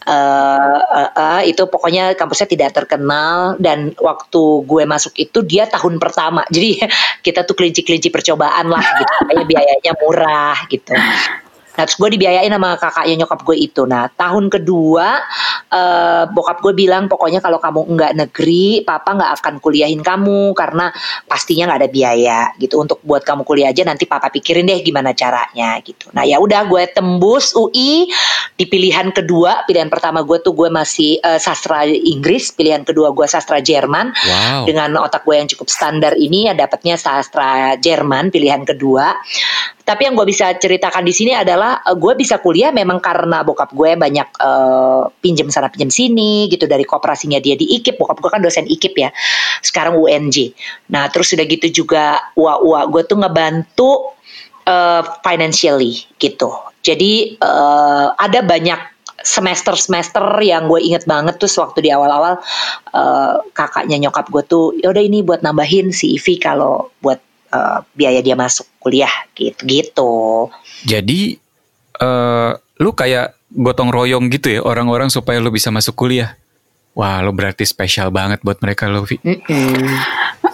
[0.05, 5.97] Uh, uh, uh, itu pokoknya kampusnya tidak terkenal dan waktu gue masuk itu dia tahun
[5.97, 6.77] pertama jadi
[7.25, 10.92] kita tuh kelinci-kelinci percobaan lah gitu kayak biayanya murah gitu
[11.74, 13.82] Nah terus gue dibiayain sama kakaknya nyokap gue itu.
[13.84, 15.08] Nah tahun kedua
[15.74, 20.94] uh, bokap gue bilang pokoknya kalau kamu enggak negeri, papa nggak akan kuliahin kamu karena
[21.26, 22.78] pastinya nggak ada biaya gitu.
[22.78, 26.10] Untuk buat kamu kuliah aja nanti papa pikirin deh gimana caranya gitu.
[26.14, 28.06] Nah ya udah gue tembus UI
[28.54, 29.66] di pilihan kedua.
[29.66, 34.14] Pilihan pertama gue tuh gue masih uh, sastra Inggris, pilihan kedua gue sastra Jerman.
[34.14, 34.70] Wow.
[34.70, 39.18] Dengan otak gue yang cukup standar ini ya dapatnya sastra Jerman pilihan kedua.
[39.85, 43.77] Tapi yang gue bisa ceritakan di sini adalah uh, gue bisa kuliah memang karena bokap
[43.77, 48.01] gue banyak uh, pinjem sana pinjem sini gitu dari kooperasinya dia di IKIP.
[48.01, 49.12] Bokap gue kan dosen IKIP ya.
[49.61, 50.57] Sekarang UNJ.
[50.88, 53.90] Nah terus sudah gitu juga uak-uak gue tuh ngebantu
[54.64, 56.49] uh, financially gitu.
[56.81, 58.94] Jadi uh, ada banyak
[59.25, 62.44] semester-semester yang gue inget banget tuh waktu di awal-awal
[62.92, 67.16] uh, kakaknya nyokap gue tuh yaudah ini buat nambahin si Ivi kalau buat
[67.55, 70.14] uh, biaya dia masuk kuliah gitu gitu.
[70.83, 71.38] Jadi
[72.03, 76.35] uh, lu kayak gotong royong gitu ya orang-orang supaya lu bisa masuk kuliah.
[76.95, 79.19] Wah, lo berarti spesial banget buat mereka lo, Vi.
[79.19, 79.83] Mm -mm.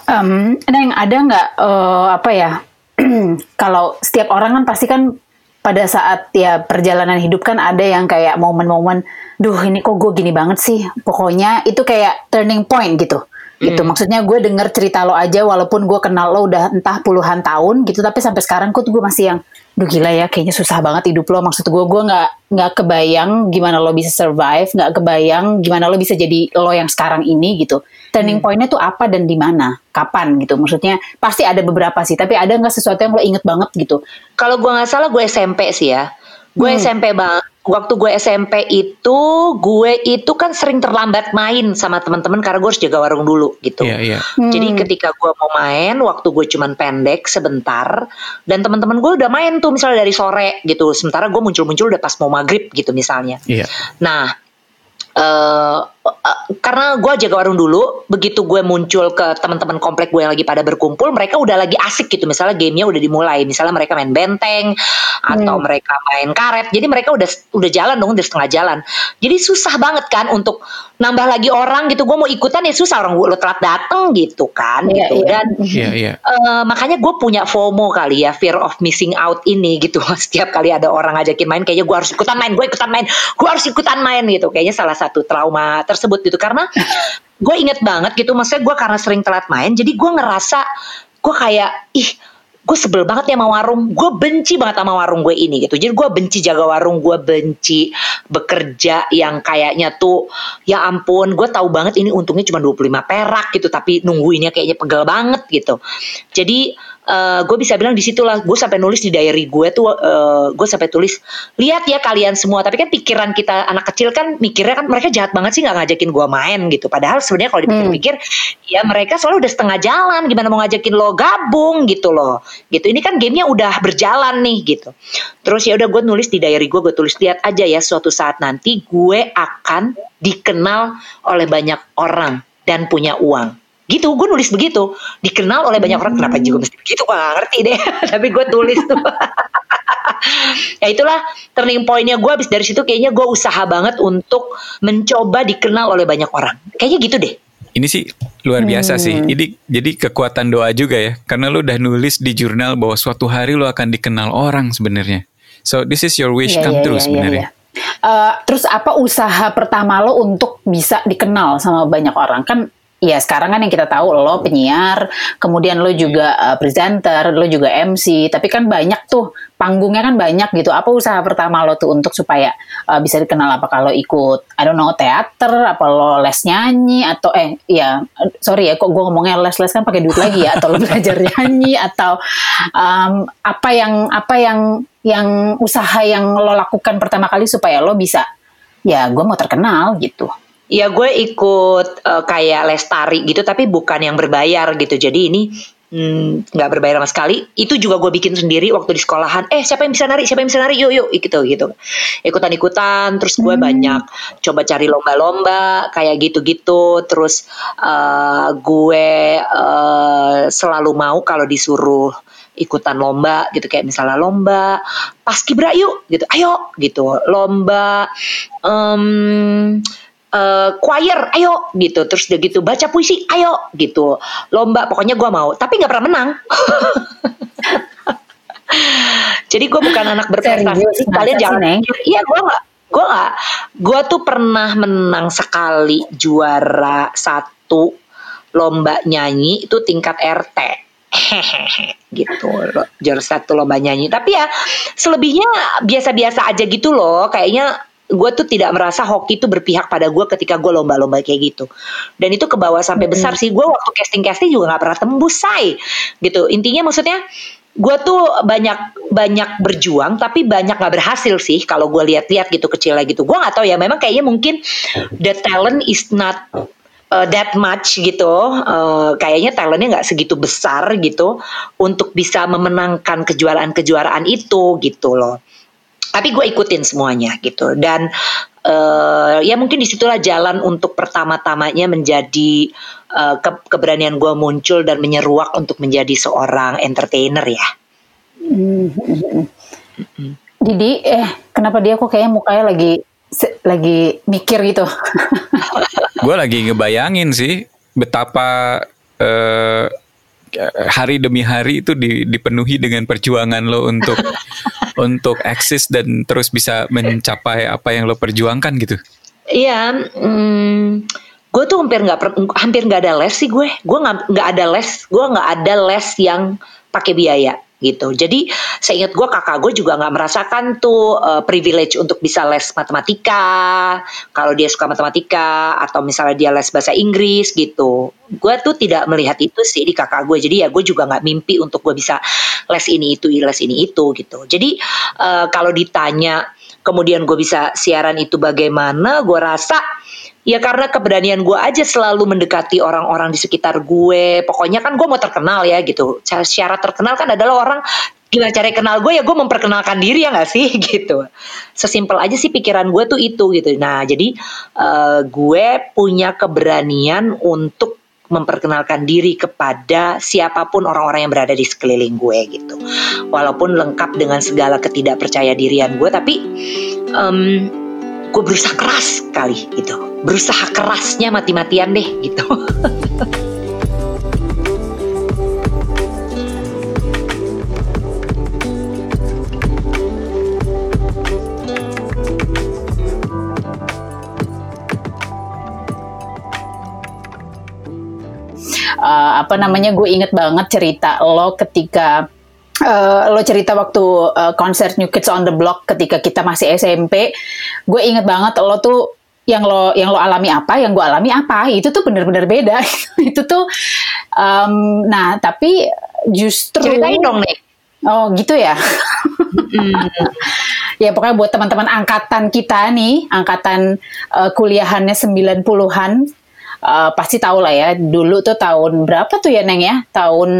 [0.08, 2.50] Um, ada yang ada nggak uh, apa ya?
[3.60, 5.12] kalau setiap orang kan pasti kan
[5.60, 9.04] pada saat ya perjalanan hidup kan ada yang kayak momen-momen,
[9.36, 10.80] duh ini kok gue gini banget sih.
[11.04, 13.20] Pokoknya itu kayak turning point gitu
[13.60, 13.80] gitu.
[13.84, 13.92] Hmm.
[13.92, 18.00] maksudnya gue denger cerita lo aja walaupun gue kenal lo udah entah puluhan tahun gitu
[18.00, 19.38] tapi sampai sekarang kok gue masih yang
[19.80, 21.40] duh gila ya kayaknya susah banget hidup lo.
[21.40, 26.18] Maksud gue gue nggak nggak kebayang gimana lo bisa survive nggak kebayang gimana lo bisa
[26.18, 27.80] jadi lo yang sekarang ini gitu.
[28.12, 28.44] Turning hmm.
[28.44, 29.78] pointnya tuh apa dan di mana?
[29.88, 30.60] Kapan gitu?
[30.60, 34.04] Maksudnya pasti ada beberapa sih tapi ada nggak sesuatu yang lo inget banget gitu?
[34.36, 36.12] Kalau gue nggak salah gue SMP sih ya
[36.56, 36.80] gue hmm.
[36.82, 39.18] SMP banget waktu gue SMP itu
[39.60, 43.84] gue itu kan sering terlambat main sama teman-teman karena gue harus jaga warung dulu gitu.
[43.84, 44.22] Yeah, yeah.
[44.40, 44.48] Hmm.
[44.48, 48.08] Jadi ketika gue mau main, waktu gue cuman pendek sebentar
[48.48, 50.96] dan teman-teman gue udah main tuh misalnya dari sore gitu.
[50.96, 53.38] Sementara gue muncul-muncul udah pas mau maghrib gitu misalnya.
[53.44, 53.68] Yeah.
[54.00, 54.32] Nah
[55.14, 55.78] uh,
[56.64, 60.64] karena gue jaga warung dulu, begitu gue muncul ke teman-teman komplek gue yang lagi pada
[60.64, 62.24] berkumpul, mereka udah lagi asik gitu.
[62.24, 64.72] Misalnya gamenya udah dimulai, misalnya mereka main benteng
[65.20, 65.64] atau hmm.
[65.64, 66.72] mereka main karet.
[66.72, 68.78] Jadi mereka udah udah jalan dong, udah setengah jalan.
[69.20, 70.64] Jadi susah banget kan untuk
[70.96, 72.08] nambah lagi orang gitu.
[72.08, 74.88] Gue mau ikutan ya susah orang gue lo telat dateng gitu kan.
[74.88, 75.14] Yeah, gitu.
[75.20, 75.28] Yeah.
[75.28, 76.14] Dan yeah, yeah.
[76.24, 80.00] Uh, makanya gue punya FOMO kali ya, fear of missing out ini gitu.
[80.24, 83.04] Setiap kali ada orang ngajakin main, kayaknya gue harus ikutan main, gue ikutan main,
[83.36, 84.48] gue harus ikutan main gitu.
[84.48, 86.38] Kayaknya salah satu trauma tersebut gitu.
[86.38, 86.70] Karena
[87.40, 90.60] gue inget banget gitu maksudnya gue karena sering telat main jadi gue ngerasa
[91.24, 92.10] gue kayak ih
[92.60, 93.96] gue sebel banget ya sama warung.
[93.96, 95.80] Gue benci banget sama warung gue ini gitu.
[95.80, 97.90] Jadi gue benci jaga warung gue benci
[98.28, 100.28] bekerja yang kayaknya tuh
[100.68, 105.02] ya ampun gue tahu banget ini untungnya cuma 25 perak gitu tapi nungguinnya kayaknya pegel
[105.08, 105.80] banget gitu.
[106.30, 106.76] Jadi
[107.06, 110.66] uh, gue bisa bilang di situlah gue sampai nulis di diary gue tuh uh, gue
[110.68, 111.16] sampai tulis
[111.56, 112.60] lihat ya kalian semua.
[112.66, 116.10] Tapi kan pikiran kita anak kecil kan mikirnya kan mereka jahat banget sih nggak ngajakin
[116.10, 116.86] gue main gitu.
[116.90, 118.72] Padahal sebenarnya kalau dipikir-pikir hmm.
[118.72, 122.42] ya mereka selalu udah setengah jalan gimana mau ngajakin lo gabung gitu loh.
[122.68, 122.90] Gitu.
[122.90, 124.90] Ini kan gamenya udah berjalan nih gitu.
[125.46, 128.42] Terus ya udah gue nulis di diary gue gue tulis lihat aja ya suatu saat
[128.42, 133.59] nanti gue akan dikenal oleh banyak orang dan punya uang
[133.90, 137.58] gitu gue nulis begitu dikenal oleh banyak orang kenapa juga mesti begitu gue gak ngerti
[137.66, 137.78] deh
[138.14, 139.00] tapi gue tulis tuh
[140.82, 141.18] ya itulah
[141.52, 146.30] turning pointnya gue abis dari situ kayaknya gue usaha banget untuk mencoba dikenal oleh banyak
[146.30, 147.34] orang kayaknya gitu deh
[147.70, 148.02] ini sih
[148.42, 149.02] luar biasa hmm.
[149.02, 149.14] sih.
[149.30, 151.12] Ini jadi kekuatan doa juga ya.
[151.22, 155.26] Karena lu udah nulis di jurnal bahwa suatu hari lu akan dikenal orang sebenarnya.
[155.62, 157.46] So this is your wish yeah, come yeah, true yeah, sebenarnya.
[157.46, 158.02] Yeah, yeah.
[158.02, 162.42] Uh, terus apa usaha pertama lo untuk bisa dikenal sama banyak orang?
[162.42, 162.58] Kan
[163.00, 165.08] ya sekarang kan yang kita tahu lo penyiar,
[165.40, 170.52] kemudian lo juga uh, presenter, lo juga MC, tapi kan banyak tuh panggungnya kan banyak
[170.52, 170.68] gitu.
[170.68, 172.52] Apa usaha pertama lo tuh untuk supaya
[172.86, 173.56] uh, bisa dikenal?
[173.56, 178.04] Apa kalau ikut, I don't know, teater, apa lo les nyanyi atau eh ya
[178.44, 181.16] sorry ya kok gue ngomongnya les les kan pakai duit lagi ya, atau lo belajar
[181.16, 182.20] nyanyi atau
[182.76, 188.28] um, apa yang apa yang yang usaha yang lo lakukan pertama kali supaya lo bisa
[188.84, 190.28] ya gue mau terkenal gitu.
[190.70, 194.94] Ya gue ikut uh, kayak lestari gitu tapi bukan yang berbayar gitu.
[194.94, 195.50] Jadi ini
[195.90, 197.36] hmm, nggak hmm, berbayar sama sekali.
[197.58, 199.50] Itu juga gue bikin sendiri waktu di sekolahan.
[199.50, 200.22] Eh siapa yang bisa nari?
[200.24, 200.78] Siapa yang bisa nari?
[200.78, 201.66] Yuk yuk gitu gitu.
[202.22, 203.18] Ikutan ikutan.
[203.18, 203.64] Terus gue hmm.
[203.66, 204.02] banyak
[204.46, 207.02] coba cari lomba-lomba kayak gitu-gitu.
[207.10, 207.50] Terus
[207.82, 212.14] uh, gue uh, selalu mau kalau disuruh
[212.60, 214.84] ikutan lomba gitu kayak misalnya lomba
[215.24, 218.12] paskibra yuk gitu ayo gitu lomba
[218.60, 219.80] um,
[220.34, 222.06] uh, choir ayo gitu.
[222.06, 224.18] Terus udah gitu baca puisi ayo gitu.
[224.54, 225.54] Lomba pokoknya gue mau.
[225.54, 226.28] Tapi nggak pernah menang.
[229.50, 231.10] Jadi gue bukan anak berprestasi.
[231.10, 233.32] Kalian jangan iya gue nggak gue nggak.
[233.82, 237.94] Gue tuh pernah menang sekali juara satu
[238.50, 240.58] lomba nyanyi itu tingkat RT
[242.18, 244.06] gitu loh juara satu lomba nyanyi.
[244.06, 244.46] Tapi ya
[244.94, 247.26] selebihnya biasa-biasa aja gitu loh.
[247.26, 251.64] Kayaknya gue tuh tidak merasa hoki itu berpihak pada gue ketika gue lomba-lomba kayak gitu.
[252.18, 253.14] Dan itu ke bawah sampai hmm.
[253.14, 253.54] besar sih.
[253.54, 255.78] Gue waktu casting casting juga nggak pernah tembus say.
[256.18, 256.50] Gitu.
[256.50, 257.22] Intinya maksudnya
[257.70, 263.06] gue tuh banyak banyak berjuang tapi banyak nggak berhasil sih kalau gue lihat-lihat gitu kecilnya
[263.06, 263.22] gitu.
[263.22, 264.58] Gue nggak tahu ya memang kayaknya mungkin
[265.14, 266.50] the talent is not
[267.14, 268.26] uh, that much gitu.
[268.66, 271.38] Uh, kayaknya talentnya nggak segitu besar gitu
[271.78, 275.38] untuk bisa memenangkan kejuaraan-kejuaraan itu gitu loh
[276.10, 278.10] tapi gue ikutin semuanya gitu dan
[278.66, 282.70] uh, ya mungkin di situlah jalan untuk pertama-tamanya menjadi
[283.14, 287.66] uh, ke keberanian gue muncul dan menyeruak untuk menjadi seorang entertainer ya.
[290.60, 292.92] Didi, eh kenapa dia kok kayaknya mukanya lagi
[293.64, 294.84] lagi mikir gitu?
[296.26, 297.64] gue lagi ngebayangin sih
[297.96, 298.80] betapa
[299.22, 299.86] uh,
[300.90, 301.94] hari demi hari itu
[302.26, 304.18] dipenuhi dengan perjuangan lo untuk
[305.06, 308.96] untuk eksis dan terus bisa mencapai apa yang lo perjuangkan gitu?
[309.50, 311.10] Iya, hmm,
[311.50, 312.18] gue tuh hampir nggak
[312.54, 313.70] hampir nggak ada les sih gue.
[313.82, 316.42] Gue nggak nggak ada les, gue nggak ada les yang
[316.90, 318.12] pakai biaya gitu.
[318.12, 318.46] Jadi
[318.78, 323.44] saya ingat gue kakak gue juga nggak merasakan tuh uh, privilege untuk bisa les matematika
[324.36, 328.12] kalau dia suka matematika atau misalnya dia les bahasa Inggris gitu.
[328.30, 330.38] Gue tuh tidak melihat itu sih di kakak gue.
[330.38, 332.20] Jadi ya gue juga nggak mimpi untuk gue bisa
[332.68, 334.46] les ini itu, les ini itu gitu.
[334.46, 334.76] Jadi
[335.18, 336.46] uh, kalau ditanya
[336.80, 339.76] kemudian gue bisa siaran itu bagaimana, gue rasa
[340.40, 344.40] Ya karena keberanian gue aja selalu mendekati orang-orang di sekitar gue.
[344.48, 346.24] Pokoknya kan gue mau terkenal ya gitu.
[346.24, 347.80] Syarat terkenal kan adalah orang
[348.30, 351.28] gimana cara kenal gue ya gue memperkenalkan diri ya gak sih gitu.
[351.76, 353.68] Sesimpel aja sih pikiran gue tuh itu gitu.
[353.76, 354.32] Nah jadi
[354.80, 358.00] uh, gue punya keberanian untuk
[358.30, 362.78] memperkenalkan diri kepada siapa pun orang-orang yang berada di sekeliling gue gitu.
[363.28, 366.34] Walaupun lengkap dengan segala ketidakpercaya dirian gue, tapi
[367.10, 367.66] um,
[368.30, 370.22] gue berusaha keras kali gitu.
[370.22, 372.46] Berusaha kerasnya mati-matian deh gitu.
[389.00, 392.28] Uh, apa namanya gue inget banget cerita lo ketika
[392.80, 394.00] Uh, lo cerita waktu
[394.32, 397.28] uh, konser New Kids on the Block ketika kita masih SMP,
[397.84, 401.68] gue inget banget lo tuh yang lo yang lo alami apa, yang gue alami apa,
[401.68, 402.80] itu tuh bener-bener beda.
[403.28, 403.68] itu tuh,
[404.32, 405.92] um, nah tapi
[406.32, 407.56] justru ceritain dong nih.
[408.08, 408.72] Oh gitu ya.
[409.52, 409.92] mm.
[411.04, 414.00] ya pokoknya buat teman-teman angkatan kita nih, angkatan
[414.32, 416.12] uh, kuliahannya 90-an,
[416.84, 420.04] uh, pasti tahu lah ya dulu tuh tahun berapa tuh ya Neng ya?
[420.12, 420.50] Tahun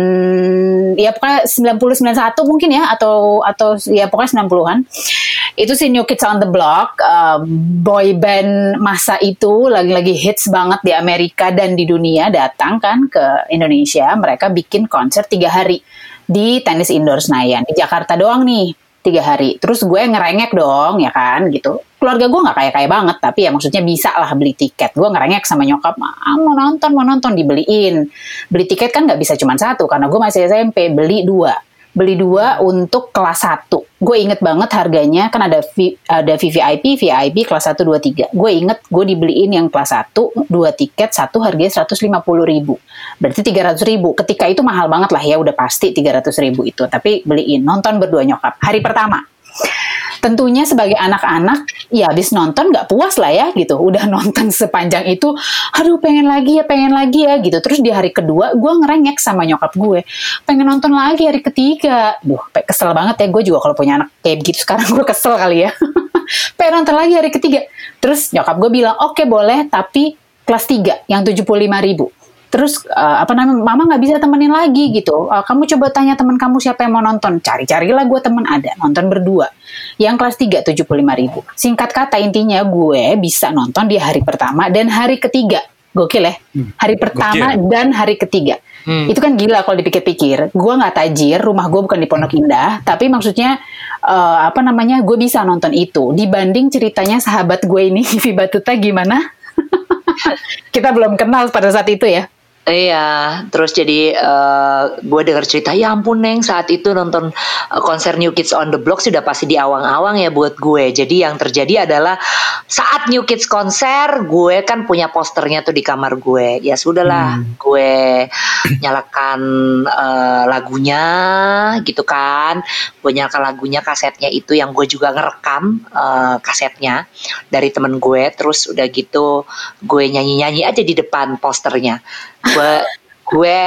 [0.96, 4.78] ya pokoknya 90 91 mungkin ya atau atau ya pokoknya 90-an
[5.59, 7.42] itu si New Kids on the Block uh,
[7.85, 13.52] boy band masa itu lagi-lagi hits banget di Amerika dan di dunia datang kan ke
[13.52, 14.09] Indonesia.
[14.14, 15.83] Mereka bikin konser tiga hari
[16.24, 17.66] di tenis indoor Senayan.
[17.66, 19.56] Di Jakarta doang nih tiga hari.
[19.56, 21.80] Terus gue ngerengek dong, ya kan, gitu.
[22.00, 24.92] Keluarga gue nggak kaya kaya banget, tapi ya maksudnya bisa lah beli tiket.
[24.96, 28.08] Gue ngerengek sama nyokap, mau nonton, mau nonton, dibeliin.
[28.48, 31.56] Beli tiket kan nggak bisa cuma satu, karena gue masih SMP, beli dua
[31.90, 33.70] beli dua untuk kelas 1.
[34.00, 38.31] Gue inget banget harganya kan ada v, ada VVIP, VIP kelas 1 2 3.
[38.33, 40.14] Gue inget gue dibeliin yang kelas 1
[40.46, 42.07] dua tiket satu harganya 150
[42.46, 42.79] ribu.
[43.18, 44.14] Berarti 300 ribu.
[44.14, 46.87] Ketika itu mahal banget lah ya udah pasti 300 ribu itu.
[46.87, 49.20] Tapi beliin nonton berdua nyokap hari pertama
[50.20, 53.80] tentunya sebagai anak-anak ya habis nonton nggak puas lah ya gitu.
[53.80, 55.33] Udah nonton sepanjang itu
[55.74, 57.59] aduh pengen lagi ya pengen lagi ya gitu.
[57.59, 60.04] Terus di hari kedua gue ngerengek sama nyokap gue.
[60.44, 62.20] Pengen nonton lagi hari ketiga.
[62.22, 65.66] Duh kesel banget ya gue juga kalau punya anak kayak gitu sekarang gue kesel kali
[65.66, 65.72] ya.
[66.61, 67.66] Pengen nonton lagi hari ketiga.
[67.98, 70.14] Terus nyokap gue bilang oke okay, boleh tapi
[70.46, 71.46] kelas 3 yang 75
[71.87, 72.11] ribu
[72.50, 75.30] terus uh, apa namanya mama nggak bisa temenin lagi gitu.
[75.30, 77.38] Uh, kamu coba tanya teman kamu siapa yang mau nonton.
[77.38, 79.46] Cari carilah gue temen ada nonton berdua.
[79.96, 80.36] Yang kelas
[80.66, 81.40] 3 75 ribu.
[81.54, 85.62] Singkat kata intinya gue bisa nonton di hari pertama dan hari ketiga.
[85.90, 86.34] Gokil ya?
[86.54, 86.70] Hmm.
[86.78, 87.66] hari pertama Gokil.
[87.70, 88.58] dan hari ketiga.
[88.80, 89.12] Hmm.
[89.12, 90.50] itu kan gila kalau dipikir-pikir.
[90.50, 93.62] Gue nggak tajir rumah gue bukan di Pondok Indah tapi maksudnya
[94.02, 96.10] uh, apa namanya gue bisa nonton itu.
[96.18, 99.22] Dibanding ceritanya sahabat gue ini Vivi Batuta gimana?
[100.74, 102.26] Kita belum kenal pada saat itu ya
[102.68, 107.32] Iya, terus jadi uh, gue dengar cerita ya ampun neng saat itu nonton
[107.72, 110.92] uh, konser New Kids on the Block sudah pasti di awang-awang ya buat gue.
[110.92, 112.20] Jadi yang terjadi adalah
[112.68, 116.60] saat New Kids konser gue kan punya posternya tuh di kamar gue.
[116.60, 117.56] Ya sudahlah, hmm.
[117.56, 117.90] gue
[118.84, 119.40] nyalakan
[119.88, 121.04] uh, lagunya
[121.80, 122.60] gitu kan.
[123.00, 127.08] Gue nyalakan lagunya kasetnya itu yang gue juga ngerekam uh, kasetnya
[127.48, 128.30] dari temen gue.
[128.36, 129.48] Terus udah gitu
[129.80, 132.04] gue nyanyi-nyanyi aja di depan posternya
[132.50, 132.72] gue
[133.30, 133.58] gue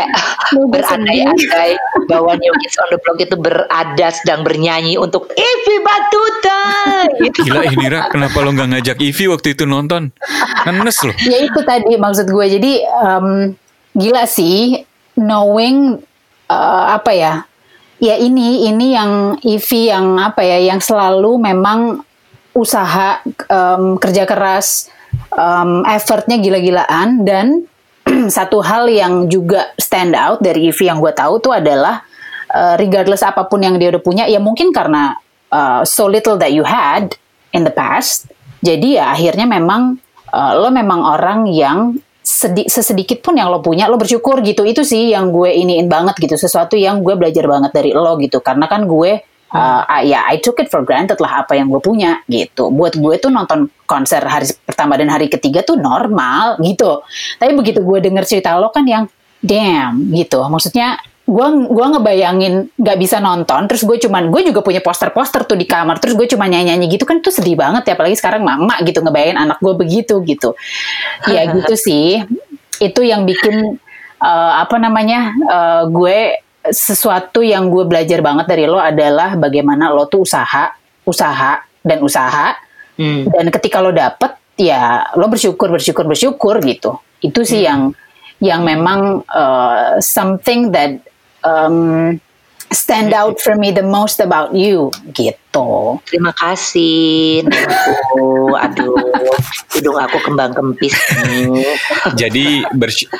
[0.68, 1.72] berandai-andai
[2.12, 6.64] bahwa New Kids on the Block itu berada sedang bernyanyi untuk Ivi Batuta
[7.24, 7.48] gitu.
[7.48, 10.12] Gila ini Ra, kenapa lo nggak ngajak Ivi waktu itu nonton?
[10.68, 11.16] Ngenes loh.
[11.24, 12.46] Ya itu tadi maksud gue.
[12.60, 13.56] Jadi um,
[13.96, 14.84] gila sih
[15.16, 15.96] knowing
[16.52, 17.34] uh, apa ya?
[18.04, 20.60] Ya ini ini yang Ivi yang apa ya?
[20.60, 22.04] Yang selalu memang
[22.52, 24.92] usaha um, kerja keras,
[25.32, 27.64] um, effortnya gila-gilaan dan
[28.38, 32.06] satu hal yang juga stand out dari Ivy yang gue tahu tuh adalah
[32.54, 35.18] uh, regardless apa pun yang dia udah punya ya mungkin karena
[35.50, 37.18] uh, so little that you had
[37.54, 38.30] in the past
[38.64, 40.00] jadi ya akhirnya memang
[40.32, 44.64] uh, lo memang orang yang sedi sesedikit pun yang lo punya lo bersyukur gitu.
[44.64, 48.40] Itu sih yang gue iniin banget gitu sesuatu yang gue belajar banget dari lo gitu.
[48.40, 49.20] Karena kan gue
[49.54, 52.74] uh, ya I took it for granted lah apa yang gue punya gitu.
[52.74, 57.06] Buat gue tuh nonton konser hari pertama dan hari ketiga tuh normal gitu.
[57.38, 59.06] Tapi begitu gue denger cerita lo kan yang
[59.40, 60.42] damn gitu.
[60.50, 65.56] Maksudnya gue gua ngebayangin nggak bisa nonton terus gue cuman gue juga punya poster-poster tuh
[65.56, 68.76] di kamar terus gue cuma nyanyi-nyanyi gitu kan tuh sedih banget ya apalagi sekarang mama
[68.84, 70.52] gitu ngebayangin anak gue begitu gitu
[71.32, 72.28] ya gitu sih
[72.84, 73.80] itu yang bikin
[74.20, 80.08] uh, apa namanya uh, gue sesuatu yang gue belajar banget dari lo adalah bagaimana lo
[80.08, 80.72] tuh usaha,
[81.04, 82.56] usaha dan usaha.
[82.96, 83.28] Hmm.
[83.28, 87.02] Dan ketika lo dapet, ya lo bersyukur, bersyukur, bersyukur gitu.
[87.20, 87.68] Itu sih hmm.
[87.68, 87.82] yang
[88.44, 91.00] yang memang uh, something that
[91.44, 92.20] um,
[92.74, 96.02] stand out for me the most about you gitu.
[96.10, 97.46] Terima kasih.
[97.46, 98.98] Aduh, aduh,
[99.78, 100.98] hidung aku kembang kempis.
[102.22, 102.66] Jadi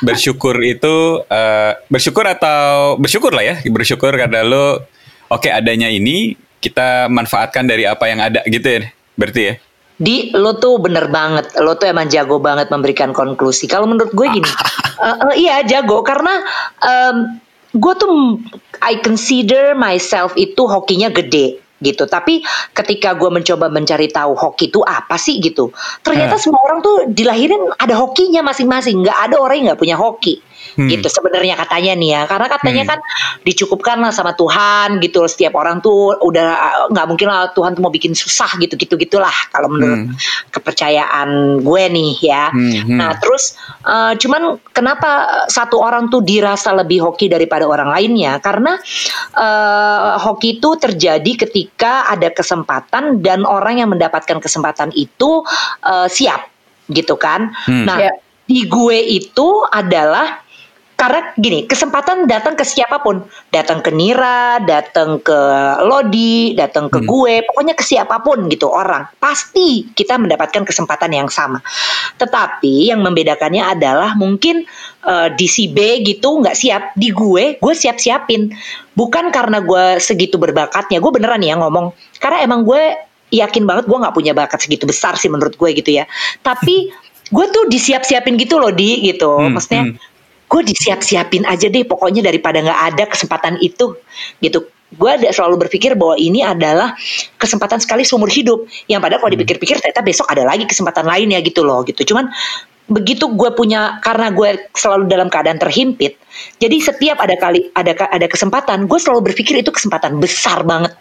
[0.02, 4.82] bersyukur itu uh, bersyukur atau bersyukur lah ya, bersyukur karena lo
[5.30, 8.80] oke okay, adanya ini kita manfaatkan dari apa yang ada gitu ya.
[9.14, 9.54] Berarti ya.
[9.94, 13.70] Di lo tuh bener banget, lo tuh emang jago banget memberikan konklusi.
[13.70, 14.50] Kalau menurut gue gini,
[14.98, 16.42] uh, uh, iya jago karena
[16.82, 17.38] um,
[17.74, 18.38] gue tuh
[18.80, 22.08] I consider myself itu hokinya gede gitu.
[22.08, 22.40] Tapi
[22.72, 26.42] ketika gue mencoba mencari tahu hoki itu apa sih gitu, ternyata hmm.
[26.42, 29.04] semua orang tuh dilahirin ada hokinya masing-masing.
[29.04, 30.40] Nggak ada orang yang nggak punya hoki
[30.76, 30.90] hmm.
[30.90, 32.90] gitu sebenarnya katanya nih ya karena katanya hmm.
[32.90, 32.98] kan
[33.46, 36.46] dicukupkan lah sama Tuhan gitu setiap orang tuh udah
[36.90, 40.14] nggak mungkin lah Tuhan tuh mau bikin susah gitu gitu gitulah kalau menurut hmm.
[40.50, 42.72] kepercayaan gue nih ya hmm.
[42.90, 42.98] hmm.
[42.98, 43.56] nah terus
[43.86, 48.76] uh, cuman kenapa satu orang tuh dirasa lebih hoki daripada orang lainnya karena
[49.34, 55.42] uh, hoki itu terjadi ketika ada kesempatan dan orang yang mendapatkan kesempatan itu
[55.82, 56.50] uh, siap
[56.92, 57.84] gitu kan hmm.
[57.88, 58.12] nah ya.
[58.44, 60.43] di gue itu adalah
[60.94, 65.34] karena gini, kesempatan datang ke siapa pun, datang ke Nira, datang ke
[65.82, 67.08] Lodi, datang ke hmm.
[67.10, 71.58] gue, pokoknya ke siapa pun gitu orang, pasti kita mendapatkan kesempatan yang sama.
[72.14, 74.62] Tetapi yang membedakannya adalah mungkin
[75.02, 78.54] uh, di si B gitu nggak siap, di gue, gue siap siapin.
[78.94, 81.90] Bukan karena gue segitu berbakatnya, gue beneran ya ngomong,
[82.22, 82.94] karena emang gue
[83.34, 86.06] yakin banget gue nggak punya bakat segitu besar sih menurut gue gitu ya.
[86.38, 86.94] Tapi
[87.34, 89.84] gue tuh disiap-siapin gitu loh di gitu, hmm, maksudnya.
[89.90, 90.13] Hmm
[90.54, 93.98] gue disiap-siapin aja deh pokoknya daripada nggak ada kesempatan itu
[94.38, 94.70] gitu.
[94.94, 96.94] Gue selalu berpikir bahwa ini adalah
[97.34, 98.62] kesempatan sekali seumur hidup.
[98.86, 99.42] Yang padahal kalau hmm.
[99.42, 102.14] dipikir-pikir ternyata besok ada lagi kesempatan lain ya gitu loh gitu.
[102.14, 102.30] Cuman
[102.84, 106.20] begitu gue punya karena gue selalu dalam keadaan terhimpit
[106.60, 110.92] jadi setiap ada kali ada ada kesempatan gue selalu berpikir itu kesempatan besar banget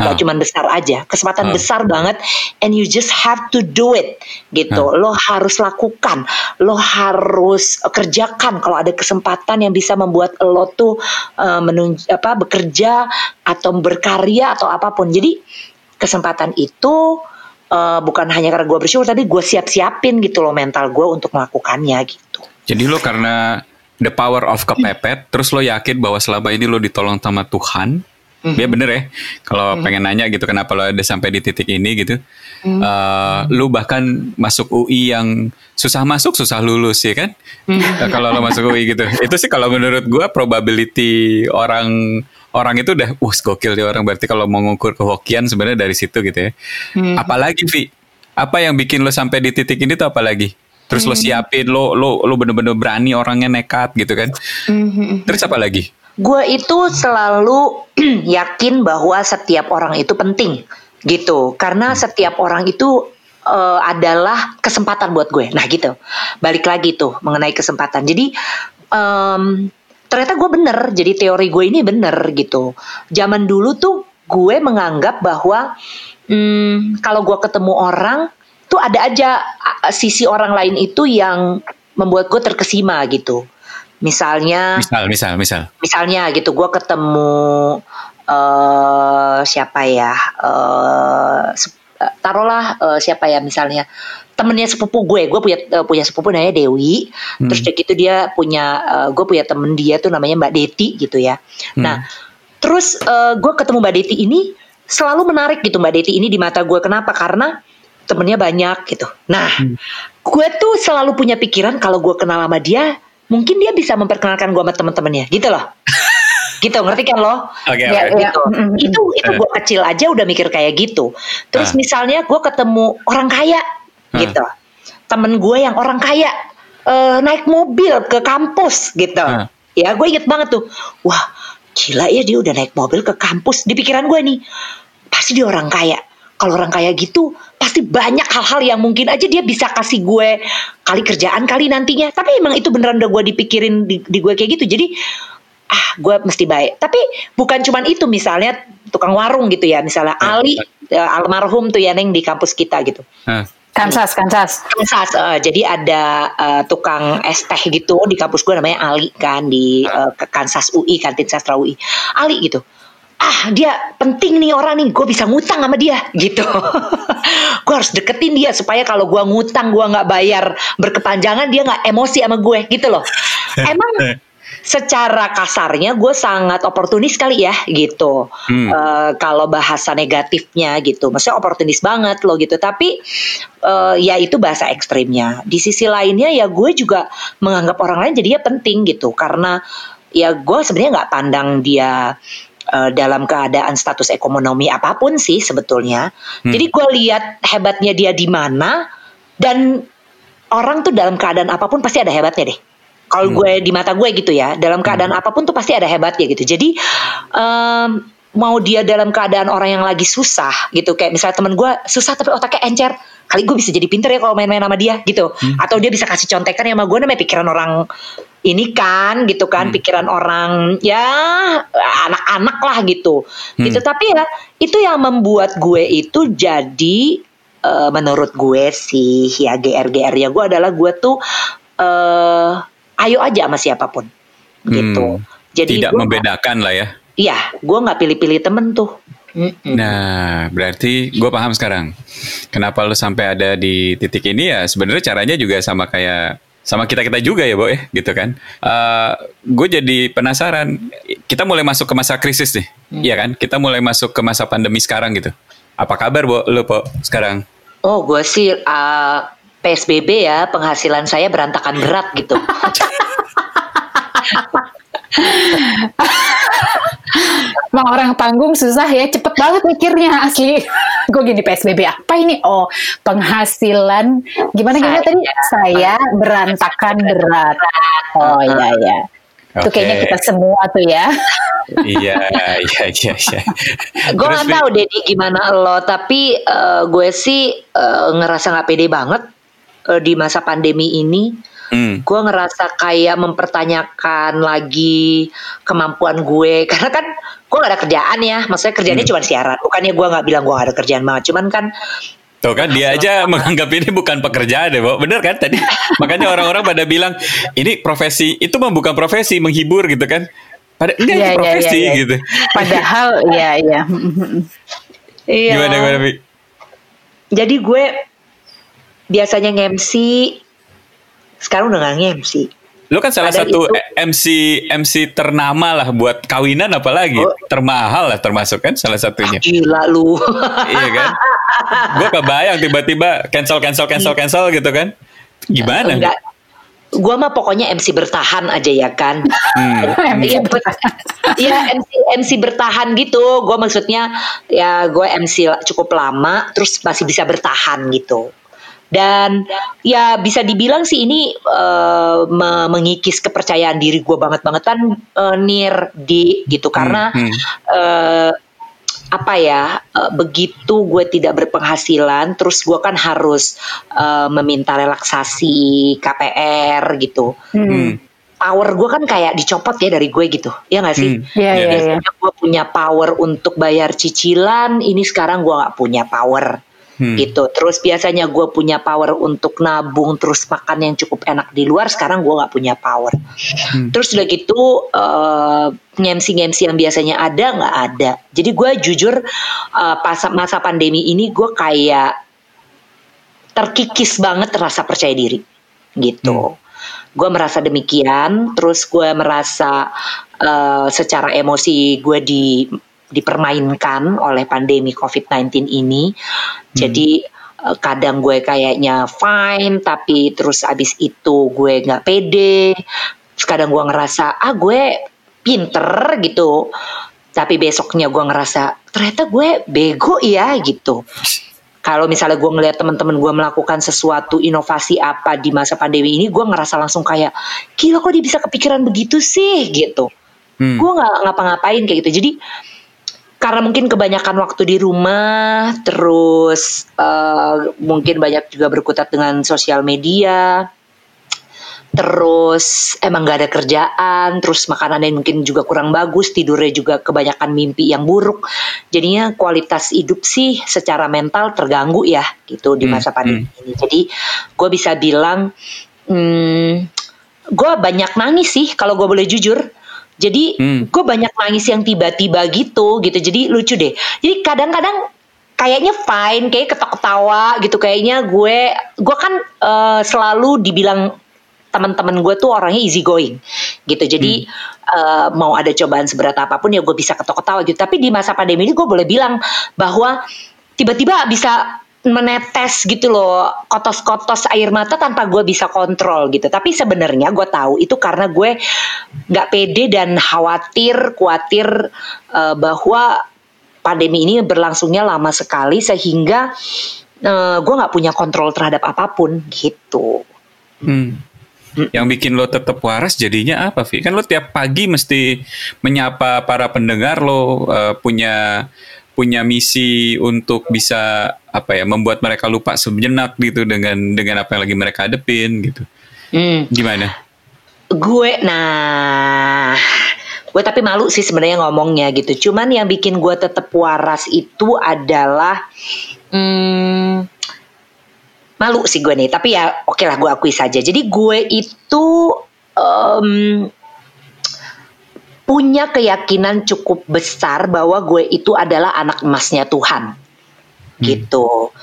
[0.00, 2.16] Gak cuma besar aja, kesempatan besar banget,
[2.64, 4.16] and you just have to do it,
[4.50, 4.96] gitu.
[4.96, 6.24] Lo harus lakukan,
[6.56, 10.96] lo harus kerjakan kalau ada kesempatan yang bisa membuat lo tuh
[11.36, 13.04] uh, menunj apa bekerja
[13.44, 15.12] atau berkarya atau apa pun.
[15.12, 15.36] Jadi
[16.00, 17.20] kesempatan itu
[17.68, 21.98] uh, bukan hanya karena gue bersyukur, tapi gue siap-siapin gitu loh mental gue untuk melakukannya
[22.08, 22.40] gitu.
[22.64, 23.60] Jadi lo karena
[24.00, 28.00] the power of kepepet, terus lo yakin bahwa selama ini lo ditolong sama Tuhan,
[28.40, 28.60] Mm -hmm.
[28.60, 29.00] Ya bener ya.
[29.44, 29.84] Kalau mm -hmm.
[29.84, 32.16] pengen nanya gitu kenapa lo ada sampai di titik ini gitu.
[32.64, 32.80] Mm -hmm.
[32.80, 37.36] uh, lu bahkan masuk UI yang susah masuk susah lulus ya kan.
[37.68, 38.08] Mm -hmm.
[38.08, 39.04] kalau lo masuk UI gitu.
[39.20, 42.20] Itu sih kalau menurut gua probability orang
[42.56, 46.24] orang itu udah uh gokil dia orang berarti kalau mau ngukur kehokian sebenarnya dari situ
[46.24, 46.50] gitu ya.
[46.96, 47.14] Mm -hmm.
[47.20, 47.92] Apalagi Vi,
[48.32, 50.56] apa yang bikin lo sampai di titik ini tuh apalagi?
[50.88, 51.20] Terus mm -hmm.
[51.20, 54.32] lo siapin lo lo lo bener-bener berani orangnya nekat gitu kan.
[54.64, 55.16] Mm -hmm.
[55.28, 55.99] Terus apa lagi?
[56.20, 57.88] Gue itu selalu
[58.36, 60.68] yakin bahwa setiap orang itu penting
[61.08, 61.56] gitu.
[61.56, 63.08] Karena setiap orang itu
[63.48, 65.48] uh, adalah kesempatan buat gue.
[65.56, 65.96] Nah gitu.
[66.44, 68.04] Balik lagi tuh mengenai kesempatan.
[68.04, 68.36] Jadi
[68.92, 69.72] um,
[70.12, 70.78] ternyata gue bener.
[70.92, 72.76] Jadi teori gue ini bener gitu.
[73.08, 75.72] Zaman dulu tuh gue menganggap bahwa
[76.28, 78.20] um, kalau gue ketemu orang
[78.70, 79.42] tuh ada aja
[79.90, 81.58] sisi orang lain itu yang
[81.98, 83.42] membuat gue terkesima gitu
[84.00, 87.84] Misalnya, misal, misal, misal, misalnya gitu, gue ketemu
[88.24, 91.52] uh, siapa ya, uh,
[92.24, 93.84] taruhlah uh, siapa ya misalnya
[94.32, 97.52] temennya sepupu gue, gue punya uh, punya sepupu namanya Dewi, hmm.
[97.52, 101.36] terus gitu dia punya, uh, gue punya temen dia tuh namanya Mbak Deti gitu ya.
[101.76, 101.84] Hmm.
[101.84, 101.96] Nah,
[102.56, 104.56] terus uh, gue ketemu Mbak Deti ini
[104.88, 107.12] selalu menarik gitu Mbak Deti ini di mata gue, kenapa?
[107.12, 107.60] Karena
[108.08, 109.04] temennya banyak gitu.
[109.28, 109.76] Nah, hmm.
[110.24, 112.96] gue tuh selalu punya pikiran kalau gue kenal sama dia
[113.30, 115.70] mungkin dia bisa memperkenalkan gue sama teman-temannya gitu loh
[116.64, 117.48] gitu ngerti kan lo?
[117.64, 118.20] Okay, ya, okay.
[118.20, 118.42] gitu.
[118.52, 118.76] Mm-hmm.
[118.76, 121.16] Itu itu gue kecil aja udah mikir kayak gitu.
[121.48, 121.76] Terus uh.
[121.76, 124.20] misalnya gue ketemu orang kaya uh.
[124.20, 124.44] gitu,
[125.08, 126.28] temen gue yang orang kaya
[126.84, 129.48] uh, naik mobil ke kampus gitu, uh.
[129.72, 130.68] ya gue inget banget tuh,
[131.00, 131.32] wah
[131.72, 134.38] gila ya dia udah naik mobil ke kampus di pikiran gue nih,
[135.08, 135.96] pasti dia orang kaya
[136.36, 140.40] kalau orang kaya gitu pasti banyak hal-hal yang mungkin aja dia bisa kasih gue
[140.80, 142.08] kali kerjaan kali nantinya.
[142.08, 144.64] Tapi emang itu beneran udah gue dipikirin di, di gue kayak gitu.
[144.64, 144.96] Jadi
[145.68, 146.80] ah gue mesti baik.
[146.80, 146.96] Tapi
[147.36, 148.56] bukan cuman itu misalnya
[148.88, 149.84] tukang warung gitu ya.
[149.84, 150.56] Misalnya Ali
[150.88, 153.04] uh, almarhum tuh ya neng di kampus kita gitu.
[153.70, 154.64] Kansas, Kansas.
[154.66, 155.12] Kansas.
[155.12, 156.02] Uh, jadi ada
[156.34, 160.96] uh, tukang es teh gitu di kampus gue namanya Ali kan di uh, Kansas UI,
[160.96, 161.76] kantin sastra UI.
[162.16, 162.64] Ali gitu
[163.20, 164.88] ah dia penting nih orang nih.
[164.96, 166.00] Gue bisa ngutang sama dia.
[166.16, 166.42] Gitu.
[167.68, 172.24] Gue harus deketin dia supaya kalau gue ngutang gue nggak bayar berkepanjangan dia nggak emosi
[172.24, 172.66] sama gue.
[172.72, 173.04] Gitu loh.
[173.70, 174.18] Emang
[174.60, 178.26] secara kasarnya gue sangat oportunis kali ya gitu.
[178.48, 178.68] Hmm.
[178.72, 181.12] uh, kalau bahasa negatifnya gitu.
[181.12, 182.56] Maksudnya oportunis banget loh gitu.
[182.56, 182.98] Tapi
[183.62, 185.44] uh, ya itu bahasa ekstrimnya.
[185.44, 187.06] Di sisi lainnya ya gue juga
[187.44, 189.12] menganggap orang lain jadinya penting gitu.
[189.12, 189.60] Karena
[190.10, 192.18] ya gue sebenarnya nggak pandang dia
[192.70, 196.14] uh, dalam keadaan status ekonomi apa pun sih sebetulnya.
[196.46, 196.52] Hmm.
[196.54, 198.86] Jadi gue lihat hebatnya dia di mana
[199.36, 199.82] dan
[200.50, 202.58] orang tuh dalam keadaan apa pun pasti ada hebatnya deh.
[203.10, 203.36] Kalau hmm.
[203.36, 205.20] gue di mata gue gitu ya, dalam keadaan hmm.
[205.20, 206.46] apa pun tuh pasti ada hebatnya gitu.
[206.46, 206.78] Jadi
[207.34, 212.14] um, mau dia dalam keadaan orang yang lagi susah gitu, kayak misalnya temen gue susah
[212.14, 212.92] tapi otaknya encer,
[213.30, 215.30] kali gue bisa jadi pinter ya kalau main-main sama dia gitu.
[215.30, 215.62] Hmm.
[215.62, 217.86] Atau dia bisa kasih contekan ya sama gue namanya pikiran orang
[218.40, 219.74] ini kan gitu kan hmm.
[219.76, 221.04] pikiran orang ya
[222.08, 223.24] anak-anak lah gitu
[223.60, 223.64] hmm.
[223.68, 224.24] gitu tapi ya
[224.56, 227.20] itu yang membuat gue itu jadi
[227.64, 231.20] uh, menurut gue sih ya GR GR ya gue adalah gue tuh
[231.80, 232.64] uh,
[233.04, 234.08] ayo aja sama siapa pun
[234.64, 235.24] gitu hmm.
[235.52, 236.86] jadi tidak membedakan lah ya
[237.20, 238.96] iya gue nggak pilih-pilih temen tuh
[239.64, 241.94] Nah, berarti gue paham sekarang.
[242.50, 244.66] Kenapa lo sampai ada di titik ini ya?
[244.66, 248.36] Sebenarnya caranya juga sama kayak sama kita kita juga ya, Bo ya, gitu kan.
[248.60, 250.76] Uh, gue jadi penasaran.
[251.24, 253.02] Kita mulai masuk ke masa krisis nih, hmm.
[253.02, 253.30] iya kan?
[253.34, 255.32] Kita mulai masuk ke masa pandemi sekarang gitu.
[255.74, 256.44] Apa kabar, Bo?
[256.46, 257.48] Lo, Po, sekarang?
[257.80, 259.18] Oh, gue sih uh,
[259.64, 262.36] PSBB ya, penghasilan saya berantakan berat gitu.
[267.70, 270.62] Emang orang tanggung susah ya, cepet banget mikirnya asli.
[271.12, 272.40] Gue gini PSBB apa ini?
[272.46, 272.70] Oh
[273.02, 274.22] penghasilan
[274.54, 275.22] gimana gimana tadi?
[275.50, 277.56] Saya berantakan berat.
[278.14, 278.98] Oh iya ya.
[279.50, 279.66] Okay.
[279.66, 281.10] Itu kayaknya kita semua tuh ya.
[281.86, 282.18] iya,
[282.62, 283.40] iya, iya, iya.
[284.14, 289.22] gue nggak tahu deh gimana lo, tapi uh, gue sih uh, ngerasa nggak pede banget
[289.86, 291.30] uh, di masa pandemi ini
[291.70, 291.94] hmm.
[292.02, 295.30] gue ngerasa kayak mempertanyakan lagi
[295.64, 297.06] kemampuan gue karena kan
[297.50, 299.10] gue gak ada kerjaan ya maksudnya kerjanya hmm.
[299.10, 301.64] cuma siaran bukannya gue nggak bilang gue gak ada kerjaan banget cuman kan
[302.40, 305.60] Tuh kan dia aja menganggap ini bukan pekerjaan deh, Bener kan tadi?
[306.00, 307.12] Makanya orang-orang pada bilang
[307.52, 310.24] ini profesi itu mah bukan profesi menghibur gitu kan?
[310.80, 311.98] Pada ini ya, profesi ya, ya, ya.
[312.00, 312.14] gitu.
[312.56, 313.80] Padahal ya ya.
[315.28, 315.52] Iya.
[315.52, 316.12] Gimana gimana Bi?
[317.30, 317.84] Jadi gue
[319.12, 319.92] biasanya nge-MC
[321.40, 322.32] sekarang udah gak nge-MC.
[322.90, 324.24] Lu kan salah Pada satu itu, MC
[324.66, 329.38] MC ternama lah buat kawinan apalagi oh, termahal lah termasuk kan salah satunya.
[329.38, 330.18] Ah, gila lu.
[330.74, 331.10] iya kan?
[332.02, 334.90] Gue kebayang tiba-tiba cancel cancel cancel cancel gitu kan?
[335.46, 336.02] Gimana?
[336.02, 336.18] Enggak.
[336.90, 339.22] Gua mah pokoknya MC bertahan aja ya kan.
[339.54, 339.94] Hmm.
[341.38, 343.46] Iya ya, MC MC bertahan gitu.
[343.46, 344.10] Gue maksudnya
[344.50, 348.34] ya gue MC cukup lama terus masih bisa bertahan gitu
[348.90, 349.46] dan
[349.86, 352.26] ya bisa dibilang sih ini uh,
[352.68, 357.32] mengikis kepercayaan diri gue banget bangetan uh, nir di gitu hmm, karena hmm.
[357.70, 358.32] Uh,
[359.10, 363.58] apa ya uh, begitu gue tidak berpenghasilan terus gue kan harus
[363.90, 367.98] uh, meminta relaksasi KPR gitu hmm.
[368.38, 371.34] power gue kan kayak dicopot ya dari gue gitu ya nggak sih hmm.
[371.34, 371.98] yeah, yeah, yeah.
[371.98, 376.69] gue punya power untuk bayar cicilan ini sekarang gue nggak punya power
[377.00, 377.16] hmm.
[377.16, 377.48] gitu.
[377.56, 381.88] Terus biasanya gue punya power untuk nabung terus makan yang cukup enak di luar.
[381.88, 383.16] Sekarang gue nggak punya power.
[383.72, 383.88] Hmm.
[383.88, 384.60] Terus udah gitu
[384.92, 388.10] uh, ngemsi-ngemsi yang biasanya ada nggak ada.
[388.36, 389.14] Jadi gue jujur
[389.74, 392.28] uh, pas masa pandemi ini gue kayak
[393.56, 395.40] terkikis banget rasa percaya diri
[395.96, 396.54] gitu.
[396.54, 396.68] Hmm.
[397.10, 399.90] Gue merasa demikian, terus gue merasa
[400.38, 402.70] uh, secara emosi gue di
[403.10, 406.10] dipermainkan oleh pandemi COVID-19 ini.
[406.10, 406.74] Hmm.
[406.74, 407.20] Jadi
[407.66, 412.74] uh, kadang gue kayaknya fine, tapi terus abis itu gue nggak pede.
[413.40, 414.80] Kadang gue ngerasa ah gue
[415.42, 416.70] pinter gitu.
[417.30, 421.06] Tapi besoknya gue ngerasa ternyata gue bego ya gitu.
[421.80, 426.44] Kalau misalnya gue ngeliat teman-teman gue melakukan sesuatu inovasi apa di masa pandemi ini, gue
[426.44, 427.32] ngerasa langsung kayak,
[427.72, 430.12] gila kok dia bisa kepikiran begitu sih gitu.
[430.60, 430.76] Hmm.
[430.76, 432.10] Gue nggak ngapa-ngapain kayak gitu.
[432.20, 432.30] Jadi
[433.40, 440.68] karena mungkin kebanyakan waktu di rumah, terus uh, mungkin banyak juga berkutat dengan sosial media,
[441.88, 447.88] terus emang gak ada kerjaan, terus makanannya mungkin juga kurang bagus, tidurnya juga kebanyakan mimpi
[447.88, 448.44] yang buruk,
[448.92, 453.60] jadinya kualitas hidup sih secara mental terganggu ya gitu di hmm, masa pandemi hmm.
[453.64, 453.72] ini.
[453.72, 454.00] Jadi
[454.52, 455.48] gue bisa bilang,
[456.12, 456.72] hmm,
[457.56, 459.79] gue banyak nangis sih kalau gue boleh jujur
[460.20, 460.92] jadi hmm.
[460.92, 463.18] gue banyak nangis yang tiba-tiba gitu gitu.
[463.18, 463.96] Jadi lucu deh.
[464.20, 465.08] Jadi kadang-kadang
[465.56, 467.80] kayaknya fine, kayak ketawa-ketawa gitu.
[467.80, 468.58] Kayaknya gue
[469.00, 469.32] gue kan
[469.64, 471.16] uh, selalu dibilang
[471.70, 473.40] teman-teman gue tuh orangnya easy going
[473.88, 474.04] gitu.
[474.04, 474.92] Jadi hmm.
[474.92, 477.80] uh, mau ada cobaan seberat apa pun ya gue bisa ketawa-ketawa gitu.
[477.80, 479.40] Tapi di masa pandemi ini gue boleh bilang
[479.72, 480.20] bahwa
[480.76, 487.28] tiba-tiba bisa menetes gitu loh kotos-kotos air mata tanpa gue bisa kontrol gitu tapi sebenarnya
[487.28, 488.56] gue tahu itu karena gue
[489.28, 491.92] nggak pede dan khawatir khawatir
[492.32, 493.20] uh, bahwa
[493.84, 496.56] pandemi ini berlangsungnya lama sekali sehingga
[497.20, 500.24] uh, gue nggak punya kontrol terhadap apa pun gitu
[500.80, 501.28] hmm.
[501.70, 504.02] Yang bikin lo tetap waras jadinya apa, Vi?
[504.02, 505.38] Kan lo tiap pagi mesti
[505.86, 508.66] menyapa para pendengar lo uh, punya
[509.14, 514.62] punya misi untuk bisa apa ya membuat mereka lupa sejenak gitu dengan dengan apa yang
[514.64, 515.82] lagi mereka hadepin gitu.
[516.30, 516.70] Hmm.
[516.70, 517.10] Gimana?
[517.90, 519.74] Gue nah
[520.50, 522.50] gue tapi malu sih sebenarnya ngomongnya gitu.
[522.50, 525.66] Cuman yang bikin gue tetap waras itu adalah
[526.30, 527.26] hmm,
[528.58, 529.28] malu sih gue nih.
[529.30, 530.78] Tapi ya oke okay lah gue akui saja.
[530.78, 532.06] Jadi gue itu
[532.78, 533.66] um,
[535.50, 540.14] punya keyakinan cukup besar bahwa gue itu adalah anak emasnya Tuhan.
[540.14, 541.02] Hmm.
[541.02, 541.74] Gitu.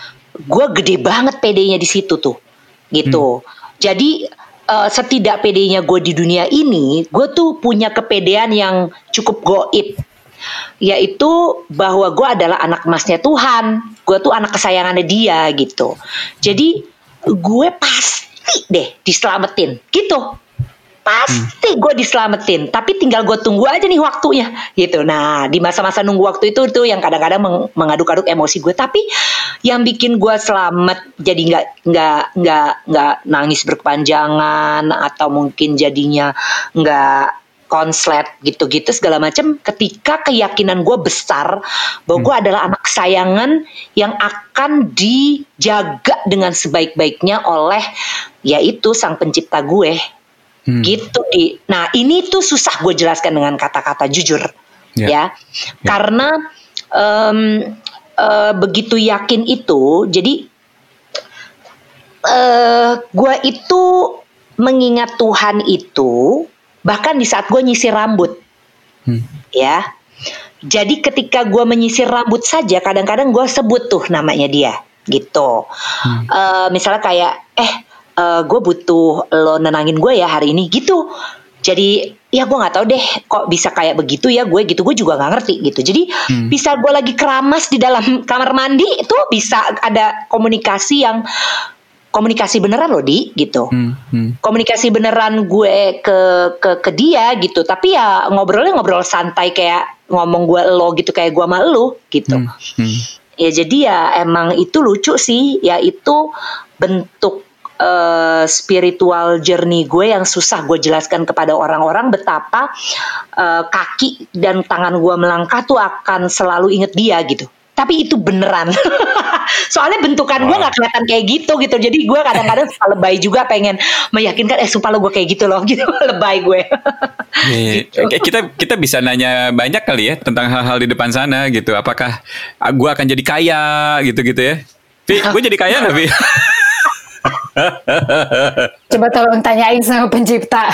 [0.47, 2.39] Gue gede banget PD-nya di situ tuh.
[2.88, 3.43] Gitu.
[3.43, 3.76] Hmm.
[3.76, 4.24] Jadi
[4.72, 9.99] uh, setidak pedenya gue di dunia ini, gue tuh punya kepedean yang cukup goib,
[10.80, 11.32] yaitu
[11.68, 15.99] bahwa gue adalah anak emasnya Tuhan, gue tuh anak kesayangannya dia gitu.
[16.39, 16.88] Jadi
[17.28, 20.46] gue pasti deh diselamatin, gitu
[21.07, 22.67] pasti gue diselamatin.
[22.67, 24.51] Tapi tinggal gue tunggu aja nih waktunya.
[24.75, 25.07] Gitu.
[25.07, 28.99] Nah di masa-masa nunggu waktu itu tuh yang kadang-kadang meng mengaduk-aduk emosi gue tapi
[29.63, 36.35] yang bikin gue selamat jadi nggak nggak nggak nggak nangis berkepanjangan atau mungkin jadinya
[36.75, 41.59] nggak konslet gitu-gitu segala macam ketika keyakinan gue besar
[42.07, 42.41] bahwa gue hmm.
[42.41, 43.51] adalah anak kesayangan
[43.93, 47.83] yang akan dijaga dengan sebaik-baiknya oleh
[48.47, 49.99] yaitu sang pencipta gue
[50.68, 50.84] Hmm.
[50.84, 51.55] Gitu di.
[51.72, 54.43] Nah, ini tuh susah gue jelaskan dengan kata-kata jujur.
[54.99, 55.07] Yeah.
[55.07, 55.07] Ya.
[55.07, 55.28] Yeah.
[55.88, 56.28] Karena
[56.91, 57.39] um,
[58.20, 60.43] uh, begitu yakin itu, jadi
[62.28, 63.84] uh, gue itu
[64.59, 66.43] mengingat Tuhan itu
[66.84, 68.36] bahkan di saat gue nyisir rambut.
[69.07, 69.24] Hmm.
[69.55, 69.95] Ya.
[70.68, 74.74] Jadi ketika gue menyisir rambut saja, kadang-kadang gue sebut tuh namanya dia,
[75.07, 75.63] gitu.
[75.70, 76.28] Hmm.
[76.28, 77.86] Uh, misalnya kayak, eh
[78.18, 81.07] uh, eh, gue butuh lo nenangin gue ya hari ini gitu.
[81.57, 84.82] Jadi ya gue nggak tahu deh kok bisa kayak begitu ya gue gitu.
[84.82, 85.80] Gue juga nggak ngerti gitu.
[85.86, 86.47] Jadi hmm.
[86.49, 91.26] bisa gue lagi keramas di dalam kamar mandi itu bisa ada komunikasi yang
[92.13, 93.70] komunikasi beneran loh di gitu.
[93.70, 94.30] Hmm, hmm.
[94.41, 96.20] komunikasi beneran gue ke
[96.61, 97.65] ke ke dia gitu.
[97.65, 102.38] Tapi ya ngobrolnya ngobrol santai kayak ngomong gue lo gitu kayak gue sama lo gitu.
[102.38, 102.97] Hmm, hmm.
[103.38, 105.59] ya jadi ya emang itu lucu sih.
[105.65, 106.32] Ya itu
[106.78, 107.46] bentuk
[107.80, 112.73] uh, spiritual journey gue yang susah gue jelaskan kepada orang-orang betapa
[113.38, 117.47] uh, kaki dan tangan gue melangkah tuh akan selalu inget dia gitu.
[117.78, 118.73] Tapi itu beneran.
[119.73, 121.75] Soalnya bentukan gue nggak kelihatan kayak gitu gitu.
[121.78, 123.78] Jadi gue kadang-kadang suka lebay juga pengen
[124.09, 125.86] meyakinkan eh sumpah lo gue kayak gitu loh gitu.
[125.86, 126.61] Lebay gue.
[127.45, 128.17] Yeah, gitu.
[128.25, 131.78] kita kita bisa nanya banyak kali ya tentang hal-hal di depan sana gitu.
[131.78, 132.25] Apakah
[132.57, 133.63] gue akan jadi kaya
[134.01, 134.57] gitu gitu ya
[135.07, 135.95] gue jadi kaya nggak?
[138.91, 140.69] Coba tolong tanyain sama pencipta.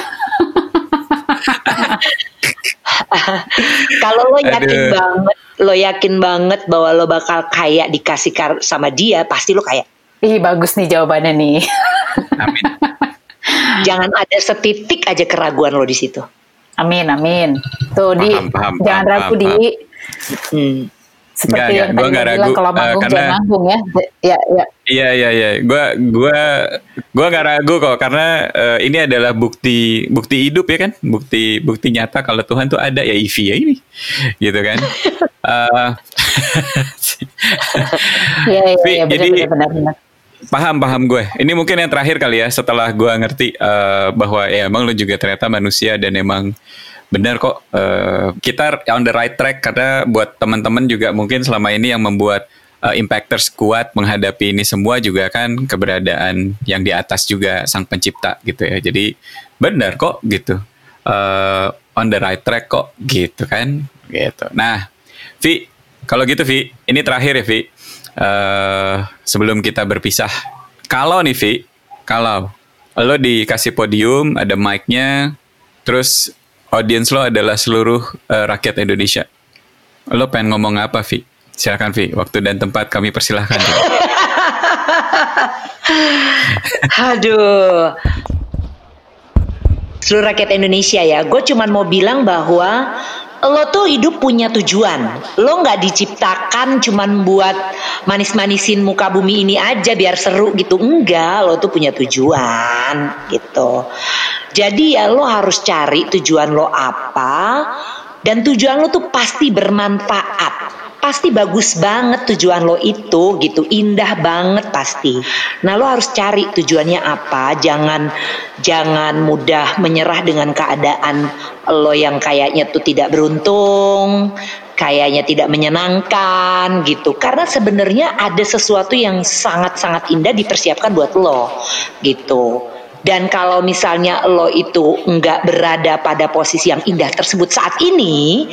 [4.04, 4.92] Kalau lo yakin Aduh.
[4.92, 9.86] banget, lo yakin banget bahwa lo bakal kaya dikasih sama dia, pasti lo kaya.
[10.24, 11.60] Ih bagus nih jawabannya nih.
[12.40, 12.66] Amin.
[13.84, 16.24] Jangan ada setitik aja keraguan lo di situ.
[16.80, 17.60] Amin, amin.
[17.94, 19.68] Tuh paham, di paham, jangan paham, ragu paham, di.
[20.54, 20.93] Hmm
[21.44, 23.80] seperti enggak, yang enggak, tadi gak ragu, kalau eh, manggung uh, karena, manggung ya.
[24.24, 24.66] Ya, ya.
[24.84, 25.50] Iya, iya, iya.
[25.64, 26.40] Gua gua
[27.12, 30.92] gua gak ragu kok karena uh, ini adalah bukti bukti hidup ya kan?
[31.04, 33.76] Bukti bukti nyata kalau Tuhan tuh ada ya Ivi ya ini.
[34.40, 34.80] Gitu kan.
[35.44, 35.90] uh,
[38.50, 39.96] Iya, iya, ya, jadi benar, benar,
[40.52, 41.24] Paham, paham gue.
[41.40, 45.16] Ini mungkin yang terakhir kali ya setelah gue ngerti uh, bahwa ya emang lu juga
[45.16, 46.52] ternyata manusia dan emang
[47.14, 47.62] benar kok.
[47.70, 52.50] Uh, kita on the right track karena buat teman-teman juga mungkin selama ini yang membuat
[52.82, 58.42] uh, impactors kuat menghadapi ini semua juga kan keberadaan yang di atas juga sang pencipta
[58.42, 58.82] gitu ya.
[58.82, 59.14] Jadi
[59.62, 60.58] benar kok gitu.
[61.06, 63.86] Uh, on the right track kok gitu kan.
[64.10, 64.46] Gitu.
[64.58, 64.90] Nah
[65.38, 65.70] Vi
[66.10, 67.60] kalau gitu Vi ini terakhir ya Vi.
[68.14, 70.30] Uh, sebelum kita berpisah
[70.86, 71.54] kalau nih Vi
[72.06, 72.54] kalau
[72.94, 75.34] lo dikasih podium ada mic-nya
[75.82, 76.30] terus
[76.74, 78.02] audiens lo adalah seluruh
[78.34, 79.30] uh, rakyat Indonesia.
[80.10, 81.22] Lo pengen ngomong apa, Vi?
[81.54, 82.12] Silakan, Vi.
[82.18, 83.62] Waktu dan tempat kami persilahkan.
[87.14, 87.94] Aduh.
[90.04, 91.24] Seluruh rakyat Indonesia ya.
[91.24, 92.98] Gue cuman mau bilang bahwa
[93.44, 95.20] lo tuh hidup punya tujuan.
[95.44, 97.56] Lo nggak diciptakan cuman buat
[98.08, 100.80] manis-manisin muka bumi ini aja biar seru gitu.
[100.80, 103.88] Enggak, lo tuh punya tujuan gitu.
[104.54, 107.66] Jadi ya lo harus cari tujuan lo apa
[108.22, 110.83] dan tujuan lo tuh pasti bermanfaat.
[111.04, 115.20] Pasti bagus banget tujuan lo itu gitu, indah banget pasti.
[115.68, 118.08] Nah, lo harus cari tujuannya apa, jangan
[118.64, 121.28] jangan mudah menyerah dengan keadaan
[121.68, 124.32] lo yang kayaknya tuh tidak beruntung,
[124.80, 127.20] kayaknya tidak menyenangkan gitu.
[127.20, 131.52] Karena sebenarnya ada sesuatu yang sangat-sangat indah dipersiapkan buat lo
[132.00, 132.64] gitu.
[133.04, 138.48] Dan kalau misalnya lo itu nggak berada pada posisi yang indah tersebut saat ini,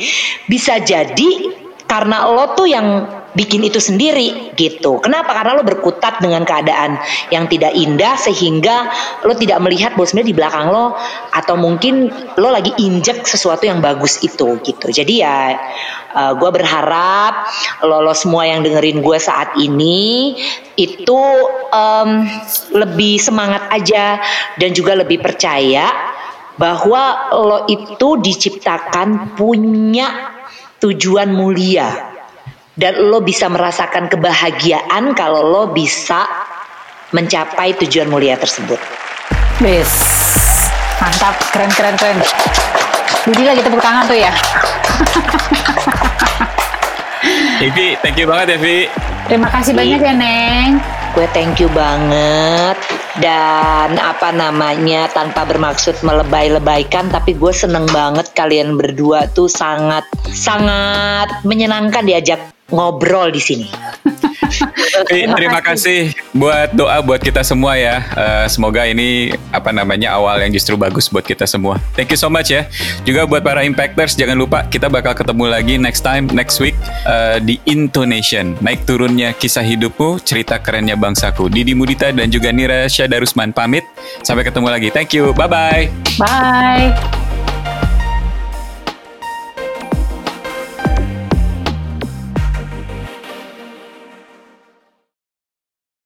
[0.51, 2.87] bisa jadi karena lo tuh yang
[3.35, 5.03] bikin itu sendiri gitu.
[5.03, 5.35] Kenapa?
[5.35, 6.95] Karena lo berkutat dengan keadaan
[7.27, 8.87] yang tidak indah sehingga
[9.27, 10.95] lo tidak melihat bahwa sebenarnya di belakang lo
[11.35, 12.07] atau mungkin
[12.39, 14.87] lo lagi injek sesuatu yang bagus itu gitu.
[14.87, 15.59] Jadi ya
[16.15, 17.51] uh, gue berharap
[17.83, 20.35] lo, lo semua yang dengerin gue saat ini
[20.79, 21.19] itu
[21.75, 22.23] um,
[22.71, 24.23] lebih semangat aja
[24.55, 25.91] dan juga lebih percaya
[26.55, 30.39] bahwa lo itu diciptakan punya
[30.81, 32.11] tujuan mulia
[32.73, 36.25] dan lo bisa merasakan kebahagiaan kalau lo bisa
[37.13, 38.81] mencapai tujuan mulia tersebut.
[39.61, 39.91] Bis,
[40.97, 42.17] mantap, keren keren keren.
[43.29, 44.33] Budi lagi tepuk tangan tuh ya.
[47.61, 48.89] Evi, thank you banget Evi.
[49.29, 50.81] Terima kasih banyak ya Neng.
[51.13, 58.79] Gue thank you banget dan apa namanya tanpa bermaksud melebay-lebaykan tapi gue seneng banget kalian
[58.79, 62.39] berdua tuh sangat sangat menyenangkan diajak
[62.71, 63.67] ngobrol di sini.
[65.09, 68.03] terima, terima kasih buat doa buat kita semua ya.
[68.15, 71.79] Uh, semoga ini apa namanya awal yang justru bagus buat kita semua.
[71.95, 72.67] Thank you so much ya.
[73.07, 76.75] Juga buat para impactors jangan lupa kita bakal ketemu lagi next time next week
[77.07, 78.55] uh, di Intonation.
[78.59, 81.47] Naik turunnya kisah hidupmu, cerita kerennya bangsaku.
[81.47, 83.83] Didi Mudita dan juga Nira Syadarusman pamit.
[84.25, 84.89] Sampai ketemu lagi.
[84.91, 85.31] Thank you.
[85.35, 85.83] Bye bye.
[86.19, 87.20] Bye.